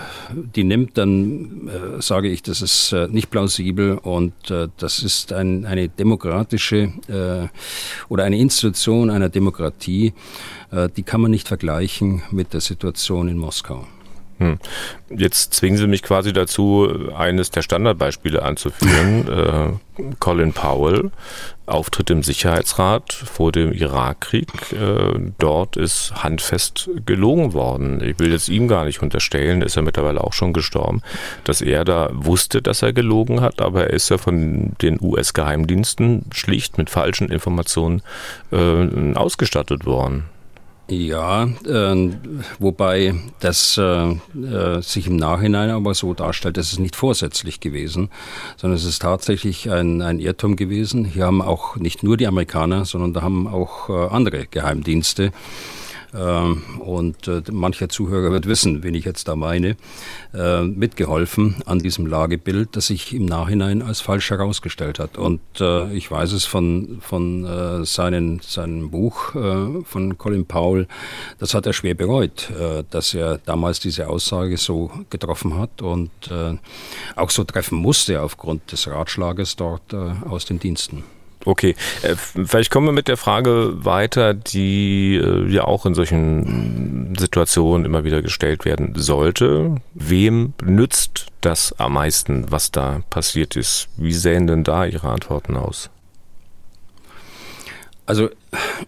[0.54, 5.32] die nimmt, dann äh, sage ich, das ist äh, nicht plausibel und äh, das ist
[5.32, 6.92] ein, eine demokratische
[8.08, 10.12] oder eine Institution einer Demokratie,
[10.96, 13.86] die kann man nicht vergleichen mit der Situation in Moskau.
[14.38, 14.58] Hm.
[15.10, 19.28] Jetzt zwingen Sie mich quasi dazu, eines der Standardbeispiele anzuführen.
[19.98, 21.10] äh, Colin Powell,
[21.66, 24.48] Auftritt im Sicherheitsrat vor dem Irakkrieg.
[24.72, 28.00] Äh, dort ist handfest gelogen worden.
[28.02, 31.02] Ich will jetzt ihm gar nicht unterstellen, ist er mittlerweile auch schon gestorben,
[31.42, 36.26] dass er da wusste, dass er gelogen hat, aber er ist ja von den US-Geheimdiensten
[36.32, 38.02] schlicht mit falschen Informationen
[38.52, 40.24] äh, ausgestattet worden.
[40.90, 42.10] Ja, äh,
[42.58, 48.08] wobei das äh, äh, sich im Nachhinein aber so darstellt, dass es nicht vorsätzlich gewesen,
[48.56, 51.04] sondern es ist tatsächlich ein, ein Irrtum gewesen.
[51.04, 55.32] Hier haben auch nicht nur die Amerikaner, sondern da haben auch äh, andere Geheimdienste
[56.12, 59.76] und äh, mancher Zuhörer wird wissen, wen ich jetzt da meine,
[60.32, 65.18] äh, mitgeholfen an diesem Lagebild, das sich im Nachhinein als falsch herausgestellt hat.
[65.18, 69.32] Und äh, ich weiß es von, von seinen, seinem Buch
[69.84, 70.86] von Colin Powell,
[71.38, 72.50] das hat er schwer bereut,
[72.90, 76.10] dass er damals diese Aussage so getroffen hat und
[77.16, 81.04] auch so treffen musste aufgrund des Ratschlages dort aus den Diensten.
[81.44, 87.14] Okay, äh, vielleicht kommen wir mit der Frage weiter, die äh, ja auch in solchen
[87.16, 89.76] Situationen immer wieder gestellt werden sollte.
[89.94, 93.88] Wem nützt das am meisten, was da passiert ist?
[93.96, 95.90] Wie sähen denn da Ihre Antworten aus?
[98.04, 98.30] Also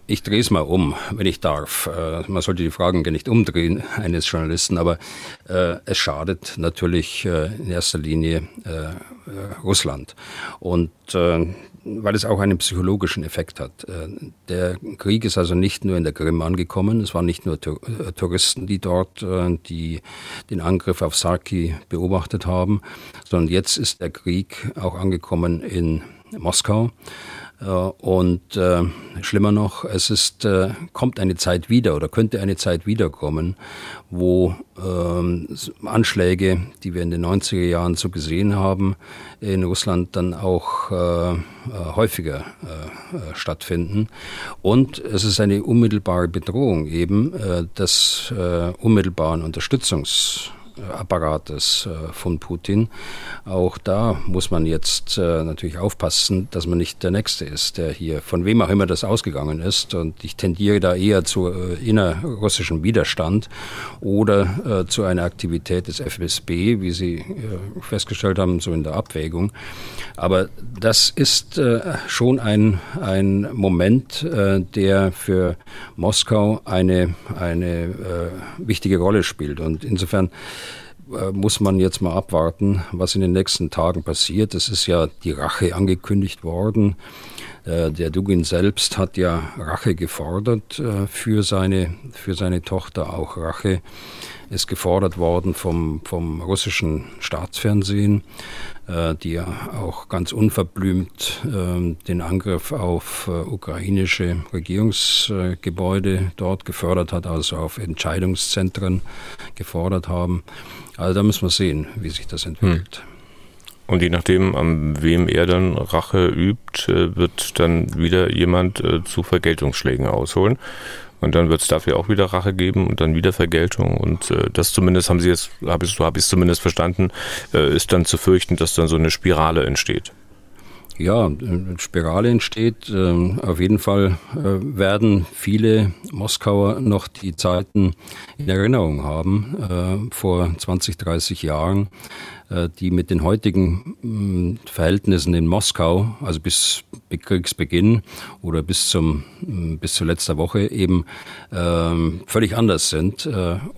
[0.07, 1.87] ich drehe es mal um, wenn ich darf.
[1.87, 4.97] Äh, man sollte die Fragen gar nicht umdrehen eines Journalisten, aber
[5.85, 8.47] es schadet natürlich in erster Linie
[9.63, 10.15] Russland.
[10.59, 10.91] Und
[11.83, 13.85] weil es auch einen psychologischen Effekt hat.
[13.85, 14.07] Äh,
[14.49, 18.11] der Krieg ist also nicht nur in der Krim angekommen, es waren nicht nur äh,
[18.13, 20.01] Touristen, die dort äh, die,
[20.49, 22.81] den Angriff auf Sarki beobachtet haben,
[23.25, 26.01] sondern jetzt ist der Krieg auch angekommen in
[26.37, 26.91] Moskau.
[27.61, 28.83] Äh, und äh,
[29.21, 33.55] schlimmer noch, es ist, äh, kommt eine Zeit wieder oder könnte eine Zeit wiederkommen,
[34.09, 35.47] wo ähm,
[35.85, 38.95] Anschläge, die wir in den 90er Jahren so gesehen haben,
[39.39, 41.37] in Russland dann auch äh, äh
[41.95, 44.07] häufiger äh, stattfinden.
[44.61, 47.33] Und es ist eine unmittelbare Bedrohung eben
[47.77, 48.33] des
[48.79, 50.51] unmittelbaren Unterstützungs
[50.97, 52.89] Apparates äh, von Putin.
[53.45, 57.91] Auch da muss man jetzt äh, natürlich aufpassen, dass man nicht der Nächste ist, der
[57.91, 59.93] hier, von wem auch immer das ausgegangen ist.
[59.93, 63.49] Und ich tendiere da eher zu äh, innerrussischem Widerstand
[63.99, 67.23] oder zu einer Aktivität des FSB, wie Sie
[67.81, 69.51] festgestellt haben, so in der Abwägung.
[70.17, 71.59] Aber das ist
[72.07, 75.57] schon ein, ein Moment, der für
[75.95, 79.59] Moskau eine, eine wichtige Rolle spielt.
[79.59, 80.29] Und insofern
[81.33, 84.53] muss man jetzt mal abwarten, was in den nächsten Tagen passiert.
[84.53, 86.95] Es ist ja die Rache angekündigt worden.
[87.65, 93.37] Äh, der Dugin selbst hat ja Rache gefordert äh, für seine, für seine Tochter, auch
[93.37, 93.81] Rache
[94.51, 98.23] ist gefordert worden vom, vom russischen Staatsfernsehen,
[99.23, 99.47] die ja
[99.81, 109.01] auch ganz unverblümt den Angriff auf ukrainische Regierungsgebäude dort gefördert hat, also auf Entscheidungszentren
[109.55, 110.43] gefordert haben.
[110.97, 112.97] Also da müssen wir sehen, wie sich das entwickelt.
[112.97, 113.11] Hm.
[113.91, 119.03] Und je nachdem, an wem er dann Rache übt, äh, wird dann wieder jemand äh,
[119.03, 120.57] zu Vergeltungsschlägen ausholen.
[121.21, 123.97] Und dann wird es dafür auch wieder Rache geben und dann wieder Vergeltung.
[123.97, 127.11] Und äh, das zumindest haben Sie jetzt, hab habe ich es zumindest verstanden,
[127.53, 130.11] äh, ist dann zu fürchten, dass dann so eine Spirale entsteht.
[130.97, 132.89] Ja, eine Spirale entsteht.
[132.89, 137.93] Ähm, auf jeden Fall äh, werden viele Moskauer noch die Zeiten
[138.37, 142.40] in Erinnerung haben, äh, vor 20, 30 Jahren, äh,
[142.79, 148.01] die mit den heutigen mm, Verhältnissen in Moskau, also bis Kriegsbeginn
[148.41, 151.05] oder bis zum mm, bis zu letzter Woche eben
[151.51, 153.27] ähm, völlig anders sind.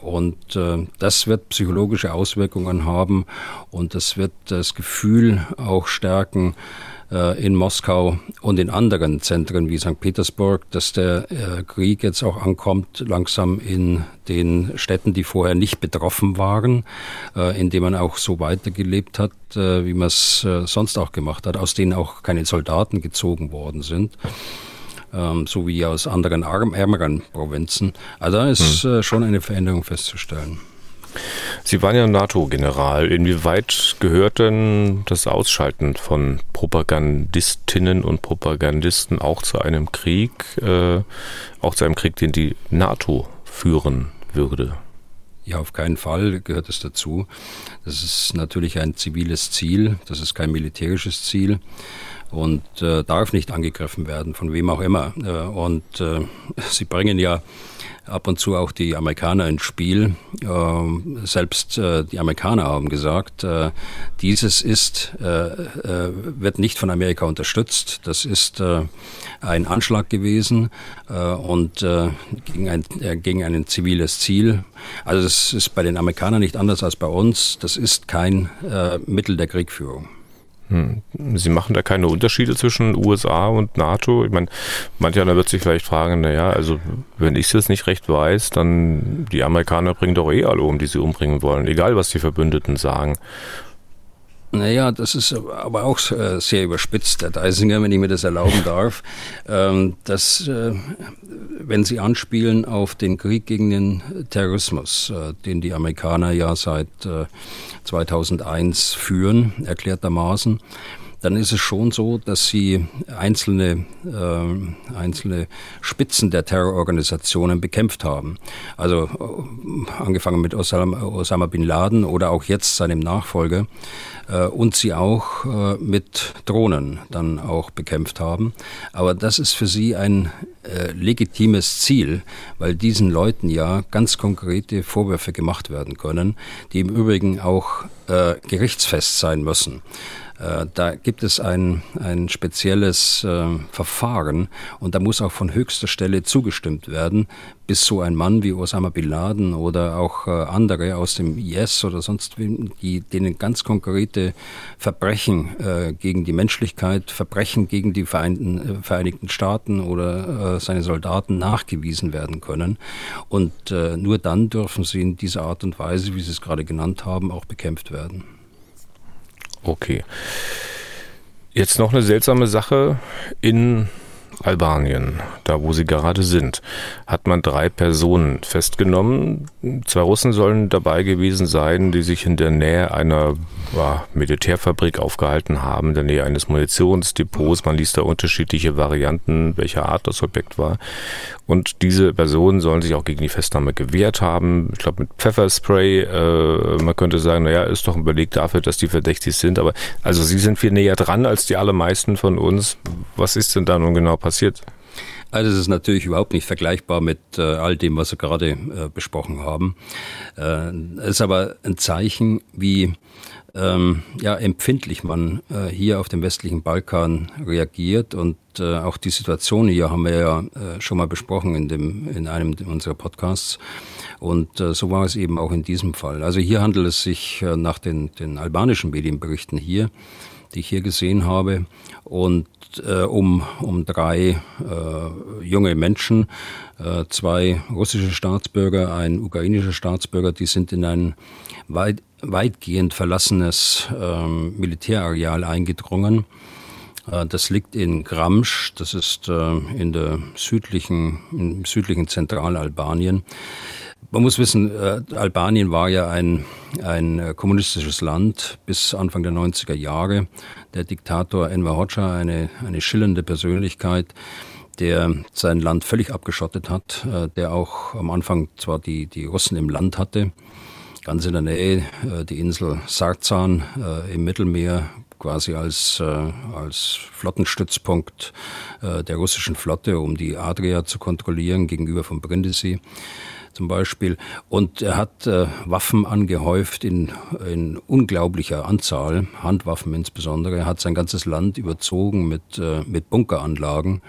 [0.02, 0.60] Und
[1.00, 3.26] das wird psychologische Auswirkungen haben
[3.72, 9.78] und das wird das Gefühl auch stärken, äh, in Moskau und in anderen Zentren wie
[9.78, 10.00] St.
[10.00, 15.80] Petersburg, dass der äh, Krieg jetzt auch ankommt, langsam in den Städten, die vorher nicht
[15.80, 16.86] betroffen waren,
[17.36, 21.76] äh, indem man auch so weitergelebt hat, wie man es sonst auch gemacht hat, aus
[21.76, 24.18] denen auch keine Soldaten gezogen worden sind
[25.14, 27.94] ähm, so wie aus anderen arm, ärmeren Provinzen.
[28.20, 29.04] Also da ist hm.
[29.04, 30.60] schon eine Veränderung festzustellen.
[31.64, 33.12] Sie waren ja NATO-General.
[33.12, 41.02] Inwieweit gehört denn das Ausschalten von Propagandistinnen und Propagandisten auch zu einem Krieg, äh,
[41.62, 44.76] auch zu einem Krieg, den die NATO führen würde?
[45.46, 47.28] Ja, auf keinen Fall gehört es dazu.
[47.84, 51.60] Das ist natürlich ein ziviles Ziel, das ist kein militärisches Ziel
[52.32, 55.14] und äh, darf nicht angegriffen werden, von wem auch immer.
[55.24, 56.22] Äh, und äh,
[56.70, 57.42] Sie bringen ja
[58.06, 60.16] ab und zu auch die Amerikaner ins Spiel.
[60.42, 63.72] Ähm, selbst äh, die Amerikaner haben gesagt, äh,
[64.22, 68.02] dieses ist, äh, wird nicht von Amerika unterstützt.
[68.04, 68.62] Das ist
[69.42, 70.70] ein Anschlag gewesen
[71.08, 71.86] und
[72.46, 72.84] gegen ein,
[73.22, 74.64] gegen ein ziviles Ziel.
[75.04, 77.58] Also das ist bei den Amerikanern nicht anders als bei uns.
[77.60, 78.50] Das ist kein
[79.06, 80.08] Mittel der Kriegführung.
[80.70, 81.02] Hm.
[81.36, 84.26] Sie machen da keine Unterschiede zwischen USA und NATO?
[84.26, 84.48] Ich meine,
[85.00, 86.80] mancher wird sich vielleicht fragen, naja, also
[87.18, 90.88] wenn ich es nicht recht weiß, dann die Amerikaner bringen doch eh alle um, die
[90.88, 93.16] sie umbringen wollen, egal was die Verbündeten sagen.
[94.56, 98.62] Naja, das ist aber auch äh, sehr überspitzt, Herr Deisinger, wenn ich mir das erlauben
[98.66, 99.02] darf,
[99.50, 100.74] ähm, dass, äh,
[101.60, 106.88] wenn Sie anspielen auf den Krieg gegen den Terrorismus, äh, den die Amerikaner ja seit
[107.84, 110.60] 2001 führen, erklärtermaßen,
[111.24, 112.86] dann ist es schon so, dass sie
[113.18, 115.48] einzelne, äh, einzelne
[115.80, 118.38] Spitzen der Terrororganisationen bekämpft haben.
[118.76, 123.68] Also äh, angefangen mit Osama, Osama bin Laden oder auch jetzt seinem Nachfolger
[124.28, 128.54] äh, und sie auch äh, mit Drohnen dann auch bekämpft haben.
[128.92, 130.30] Aber das ist für sie ein
[130.64, 132.22] äh, legitimes Ziel,
[132.58, 136.36] weil diesen Leuten ja ganz konkrete Vorwürfe gemacht werden können,
[136.74, 139.82] die im Übrigen auch äh, gerichtsfest sein müssen.
[140.44, 145.88] Äh, da gibt es ein, ein spezielles äh, Verfahren und da muss auch von höchster
[145.88, 147.28] Stelle zugestimmt werden,
[147.66, 151.86] bis so ein Mann wie Osama Bin Laden oder auch äh, andere aus dem IS
[151.86, 154.34] oder sonst die denen ganz konkrete
[154.78, 160.84] Verbrechen äh, gegen die Menschlichkeit, Verbrechen gegen die Vereinten, äh, Vereinigten Staaten oder äh, seine
[160.84, 162.78] Soldaten nachgewiesen werden können.
[163.30, 167.06] Und nur dann dürfen sie in dieser Art und Weise, wie Sie es gerade genannt
[167.06, 168.24] haben, auch bekämpft werden.
[169.64, 170.04] Okay.
[171.54, 172.98] Jetzt noch eine seltsame Sache
[173.42, 173.88] in
[174.42, 176.62] Albanien, da wo sie gerade sind,
[177.06, 179.46] hat man drei Personen festgenommen.
[179.86, 183.36] Zwei Russen sollen dabei gewesen sein, die sich in der Nähe einer
[183.74, 187.64] ja, Militärfabrik aufgehalten haben, in der Nähe eines Munitionsdepots.
[187.64, 190.80] Man liest da unterschiedliche Varianten, welcher Art das Objekt war.
[191.48, 194.68] Und diese Personen sollen sich auch gegen die Festnahme gewehrt haben.
[194.74, 196.02] Ich glaube mit Pfefferspray.
[196.02, 199.60] Äh, man könnte sagen, naja, ist doch ein Beleg dafür, dass die verdächtig sind.
[199.60, 202.78] Aber also sie sind viel näher dran als die allermeisten von uns.
[203.16, 204.62] Was ist denn da nun genau passiert?
[205.34, 208.90] Also es ist natürlich überhaupt nicht vergleichbar mit äh, all dem, was wir gerade äh,
[208.94, 209.76] besprochen haben.
[210.38, 210.70] Äh,
[211.00, 212.94] es ist aber ein Zeichen, wie
[213.56, 218.14] ähm, ja, empfindlich man äh, hier auf dem westlichen Balkan reagiert.
[218.14, 222.08] Und äh, auch die Situation hier haben wir ja äh, schon mal besprochen in, dem,
[222.10, 223.58] in einem unserer Podcasts.
[224.20, 226.24] Und so war es eben auch in diesem Fall.
[226.24, 229.90] Also hier handelt es sich nach den, den albanischen Medienberichten hier,
[230.54, 231.66] die ich hier gesehen habe,
[232.04, 232.48] und
[232.86, 236.28] äh, um, um drei äh, junge Menschen,
[236.80, 241.16] äh, zwei russische Staatsbürger, ein ukrainischer Staatsbürger, die sind in ein
[241.68, 246.26] weit, weitgehend verlassenes ähm, Militärareal eingedrungen.
[247.12, 253.24] Äh, das liegt in Gramsch, das ist äh, in der südlichen, im südlichen Zentralalbanien.
[254.14, 256.46] Man muss wissen, äh, Albanien war ja ein,
[256.84, 260.28] ein äh, kommunistisches Land bis Anfang der 90er Jahre.
[260.76, 264.14] Der Diktator Enver Hoxha, eine, eine schillernde Persönlichkeit,
[264.78, 269.58] der sein Land völlig abgeschottet hat, äh, der auch am Anfang zwar die, die Russen
[269.58, 270.32] im Land hatte,
[271.04, 276.04] ganz in der Nähe äh, die Insel Sarzan äh, im Mittelmeer quasi als,
[276.54, 278.34] als Flottenstützpunkt
[278.82, 282.82] der russischen Flotte, um die Adria zu kontrollieren gegenüber vom Brindisi
[283.54, 284.18] zum Beispiel.
[284.50, 287.12] Und er hat äh, Waffen angehäuft in,
[287.52, 290.58] in unglaublicher Anzahl, Handwaffen insbesondere.
[290.58, 294.02] Er hat sein ganzes Land überzogen mit, äh, mit Bunkeranlagen,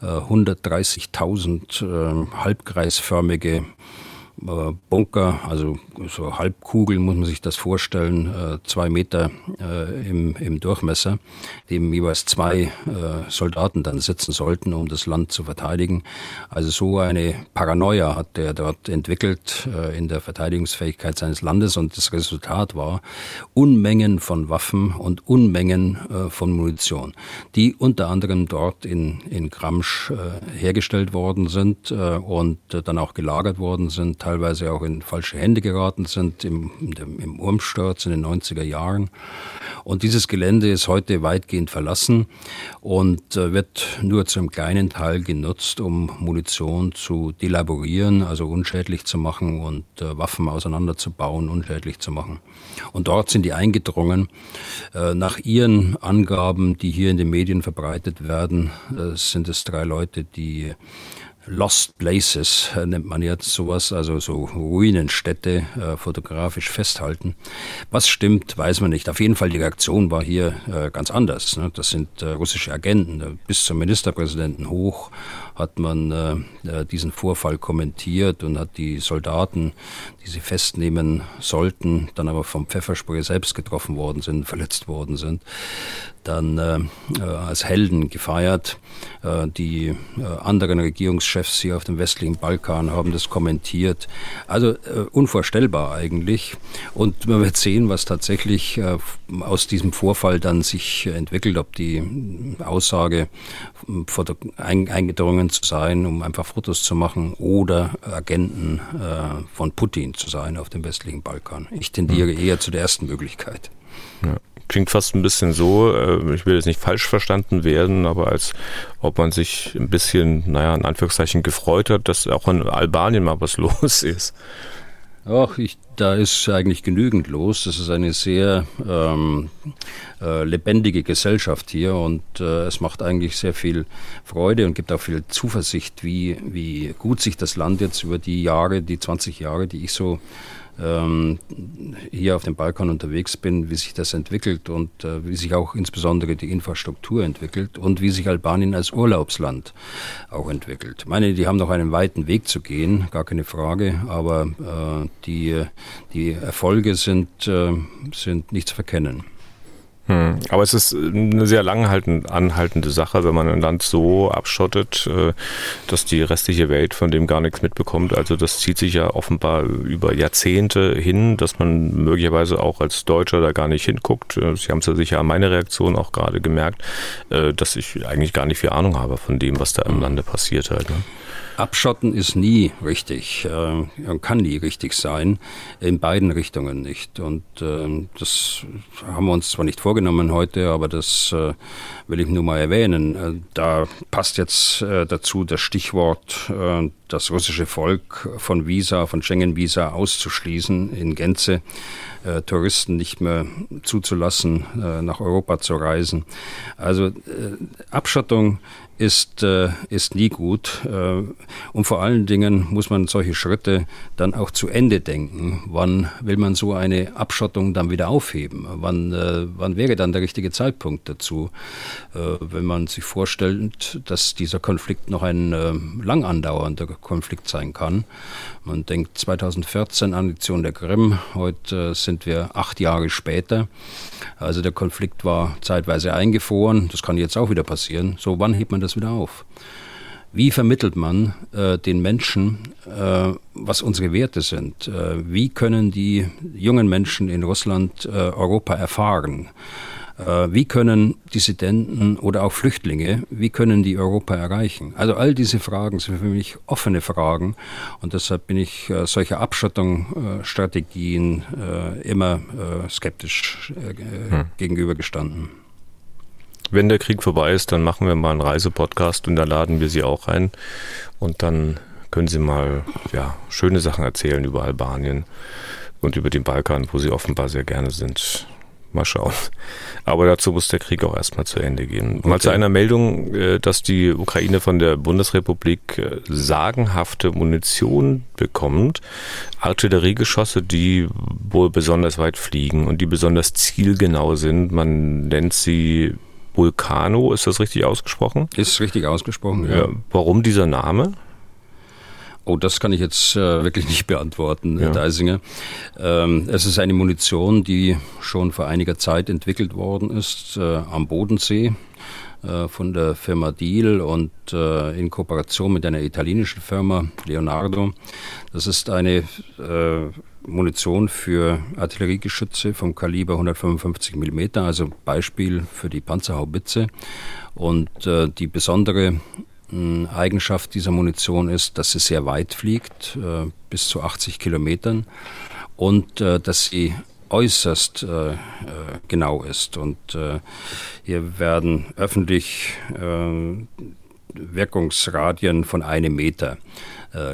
[0.00, 3.64] äh, 130.000 äh, halbkreisförmige
[4.36, 10.60] Bunker, also so Halbkugeln muss man sich das vorstellen, äh, zwei Meter äh, im, im
[10.60, 11.18] Durchmesser,
[11.70, 12.72] dem jeweils zwei
[13.28, 16.02] Soldaten dann sitzen sollten, um das Land zu verteidigen.
[16.48, 22.12] Also so eine Paranoia hat er dort entwickelt in der Verteidigungsfähigkeit seines Landes und das
[22.12, 23.00] Resultat war
[23.54, 25.98] Unmengen von Waffen und Unmengen
[26.30, 27.14] von Munition,
[27.54, 30.12] die unter anderem dort in, in Gramsch
[30.56, 36.06] hergestellt worden sind und dann auch gelagert worden sind, teilweise auch in falsche Hände geraten
[36.06, 39.10] sind im, im Urmsturz in den 90er Jahren.
[39.84, 42.26] Und dieses Gelände ist heute weitgehend verlassen
[42.80, 49.04] und äh, wird nur zu einem kleinen Teil genutzt, um Munition zu delaborieren, also unschädlich
[49.04, 52.40] zu machen und äh, Waffen auseinanderzubauen, unschädlich zu machen.
[52.92, 54.28] Und dort sind die eingedrungen.
[54.94, 58.70] Äh, nach ihren Angaben, die hier in den Medien verbreitet werden,
[59.14, 60.74] sind es drei Leute, die
[61.46, 67.36] Lost Places äh, nennt man jetzt sowas, also so Ruinenstädte äh, fotografisch festhalten.
[67.90, 69.08] Was stimmt, weiß man nicht.
[69.08, 71.56] Auf jeden Fall die Reaktion war hier äh, ganz anders.
[71.56, 71.70] Ne?
[71.74, 73.38] Das sind äh, russische Agenten.
[73.46, 75.10] Bis zum Ministerpräsidenten hoch
[75.54, 79.72] hat man äh, äh, diesen Vorfall kommentiert und hat die Soldaten,
[80.24, 85.42] die sie festnehmen sollten, dann aber vom Pfefferspray selbst getroffen worden sind, verletzt worden sind,
[86.24, 86.78] dann äh,
[87.18, 88.78] äh, als Helden gefeiert.
[89.22, 94.08] Äh, die äh, anderen Regierungschefs hier auf dem westlichen Balkan haben das kommentiert.
[94.46, 96.56] Also äh, unvorstellbar eigentlich.
[96.94, 98.98] Und man wird sehen, was tatsächlich äh,
[99.40, 103.28] aus diesem Vorfall dann sich entwickelt, ob die Aussage
[104.56, 108.80] eingedrungen zu sein, um einfach Fotos zu machen oder Agenten
[109.52, 111.68] von Putin zu sein auf dem westlichen Balkan.
[111.70, 112.38] Ich tendiere mhm.
[112.38, 113.70] eher zu der ersten Möglichkeit.
[114.22, 114.36] Ja
[114.68, 118.52] klingt fast ein bisschen so, äh, ich will jetzt nicht falsch verstanden werden, aber als
[119.00, 123.40] ob man sich ein bisschen, naja, in Anführungszeichen gefreut hat, dass auch in Albanien mal
[123.40, 124.34] was los ist.
[125.26, 127.64] Ach, ich, da ist eigentlich genügend los.
[127.64, 129.48] Das ist eine sehr ähm,
[130.20, 133.86] äh, lebendige Gesellschaft hier und äh, es macht eigentlich sehr viel
[134.24, 138.42] Freude und gibt auch viel Zuversicht, wie, wie gut sich das Land jetzt über die
[138.42, 140.20] Jahre, die 20 Jahre, die ich so
[140.80, 141.38] ähm,
[142.10, 145.74] hier auf dem Balkan unterwegs bin, wie sich das entwickelt und äh, wie sich auch
[145.74, 149.74] insbesondere die Infrastruktur entwickelt und wie sich Albanien als Urlaubsland
[150.30, 150.96] auch entwickelt.
[151.00, 154.46] Ich meine, die haben noch einen weiten Weg zu gehen, gar keine Frage, aber
[155.04, 155.62] äh, die,
[156.12, 157.72] die Erfolge sind, äh,
[158.12, 159.24] sind nicht zu verkennen.
[160.06, 160.38] Hm.
[160.50, 161.86] Aber es ist eine sehr lang
[162.28, 165.32] anhaltende Sache, wenn man ein Land so abschottet, äh,
[165.86, 168.14] dass die restliche Welt von dem gar nichts mitbekommt.
[168.16, 173.40] Also das zieht sich ja offenbar über Jahrzehnte hin, dass man möglicherweise auch als Deutscher
[173.40, 174.36] da gar nicht hinguckt.
[174.36, 176.82] Äh, Sie haben es ja sicher an meine Reaktion auch gerade gemerkt,
[177.30, 180.04] äh, dass ich eigentlich gar nicht viel Ahnung habe von dem, was da im.
[180.04, 180.90] Lande passiert halt.
[180.90, 180.96] Ne?
[181.56, 185.38] Abschotten ist nie richtig, äh, kann nie richtig sein,
[185.80, 187.20] in beiden Richtungen nicht.
[187.20, 188.64] Und äh, das
[189.06, 191.54] haben wir uns zwar nicht vorgenommen heute, aber das äh,
[192.08, 193.16] will ich nur mal erwähnen.
[193.16, 199.22] Äh, da passt jetzt äh, dazu das Stichwort, äh, das russische Volk von Visa, von
[199.22, 201.62] Schengen-Visa auszuschließen in Gänze.
[202.46, 203.44] Touristen nicht mehr
[203.82, 204.64] zuzulassen,
[205.02, 206.24] nach Europa zu reisen.
[206.78, 207.10] Also
[207.90, 208.60] Abschottung
[208.98, 210.82] ist, äh, ist nie gut.
[210.84, 211.22] Äh,
[211.72, 213.86] und vor allen Dingen muss man solche Schritte
[214.16, 215.62] dann auch zu Ende denken.
[215.66, 218.66] Wann will man so eine Abschottung dann wieder aufheben?
[218.68, 221.50] Wann, äh, wann wäre dann der richtige Zeitpunkt dazu?
[222.14, 225.72] Äh, wenn man sich vorstellt, dass dieser Konflikt noch ein äh,
[226.02, 228.04] lang andauernder Konflikt sein kann.
[228.66, 233.68] Man denkt 2014 Annexion der Krim, heute sind wir acht Jahre später.
[234.38, 238.16] Also der Konflikt war zeitweise eingefroren, das kann jetzt auch wieder passieren.
[238.18, 239.44] So, wann hebt man das wieder auf?
[240.32, 244.88] Wie vermittelt man äh, den Menschen, äh, was unsere Werte sind?
[244.88, 249.50] Äh, wie können die jungen Menschen in Russland äh, Europa erfahren?
[250.18, 254.94] Äh, wie können Dissidenten oder auch Flüchtlinge, wie können die Europa erreichen?
[254.96, 257.56] Also all diese Fragen sind für mich offene Fragen
[258.00, 261.42] und deshalb bin ich äh, solcher Abschottungsstrategien
[262.02, 262.40] immer
[262.88, 264.46] skeptisch hm.
[264.56, 265.48] gegenübergestanden.
[266.70, 269.88] Wenn der Krieg vorbei ist, dann machen wir mal einen Reisepodcast und da laden wir
[269.88, 270.50] Sie auch ein.
[271.18, 271.78] Und dann
[272.10, 275.24] können Sie mal ja, schöne Sachen erzählen über Albanien
[276.00, 278.46] und über den Balkan, wo Sie offenbar sehr gerne sind.
[278.94, 279.32] Mal schauen.
[280.04, 282.18] Aber dazu muss der Krieg auch erstmal zu Ende gehen.
[282.18, 282.28] Okay.
[282.28, 289.00] Mal zu einer Meldung, äh, dass die Ukraine von der Bundesrepublik äh, sagenhafte Munition bekommt.
[289.60, 294.70] Artilleriegeschosse, die wohl besonders weit fliegen und die besonders zielgenau sind.
[294.70, 296.14] Man nennt sie
[296.54, 298.48] Vulcano, ist das richtig ausgesprochen?
[298.56, 299.76] Ist richtig ausgesprochen, ja.
[299.76, 299.88] ja.
[300.10, 301.14] Warum dieser Name?
[302.46, 304.90] Oh, das kann ich jetzt äh, wirklich nicht beantworten, ja.
[304.90, 305.40] Deisinger.
[305.98, 311.08] Ähm, es ist eine Munition, die schon vor einiger Zeit entwickelt worden ist äh, am
[311.08, 311.72] Bodensee
[312.42, 317.92] äh, von der Firma Deal und äh, in Kooperation mit einer italienischen Firma Leonardo.
[318.52, 319.24] Das ist eine
[319.58, 320.10] äh,
[320.46, 326.88] Munition für Artilleriegeschütze vom Kaliber 155 mm, also Beispiel für die Panzerhaubitze.
[327.54, 329.20] Und äh, die besondere
[330.14, 335.06] Eigenschaft dieser Munition ist, dass sie sehr weit fliegt, äh, bis zu 80 Kilometern,
[335.76, 336.94] und äh, dass sie
[337.30, 338.36] äußerst äh,
[339.08, 339.76] genau ist.
[339.76, 340.16] Und
[341.02, 342.74] hier werden öffentlich
[344.34, 346.58] Wirkungsradien von einem Meter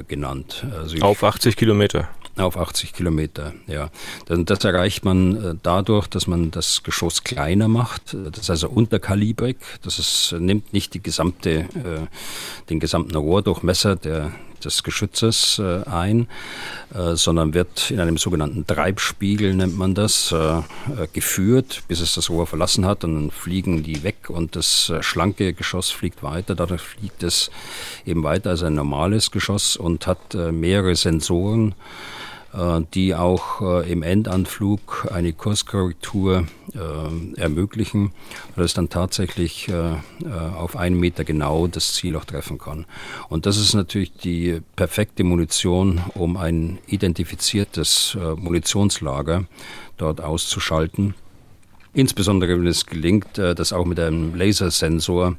[0.08, 0.64] genannt.
[0.74, 2.08] Also Auf 80 Kilometer?
[2.40, 3.90] Auf 80 Kilometer, ja.
[4.26, 8.14] Das erreicht man äh, dadurch, dass man das Geschoss kleiner macht.
[8.14, 9.56] Das ist also unterkalibrig.
[9.82, 12.06] Das ist, nimmt nicht die gesamte, äh,
[12.70, 14.32] den gesamten Rohrdurchmesser der,
[14.64, 16.28] des Geschützes äh, ein,
[17.14, 20.34] sondern wird in einem sogenannten Treibspiegel, nennt man das,
[21.12, 23.04] geführt, bis es das Rohr verlassen hat.
[23.04, 26.56] Und dann fliegen die weg und das schlanke Geschoss fliegt weiter.
[26.56, 27.50] Dadurch fliegt es
[28.04, 31.74] eben weiter als ein normales Geschoss und hat mehrere Sensoren.
[32.52, 38.10] Äh, die auch äh, im Endanflug eine Kurskorrektur äh, ermöglichen,
[38.56, 39.70] es dann tatsächlich
[40.56, 42.84] auf einen Meter genau das Ziel auch treffen kann.
[43.30, 49.46] Und das ist natürlich die perfekte Munition, um ein identifiziertes Munitionslager
[49.96, 51.14] dort auszuschalten.
[51.94, 55.36] Insbesondere wenn es gelingt, das auch mit einem Lasersensor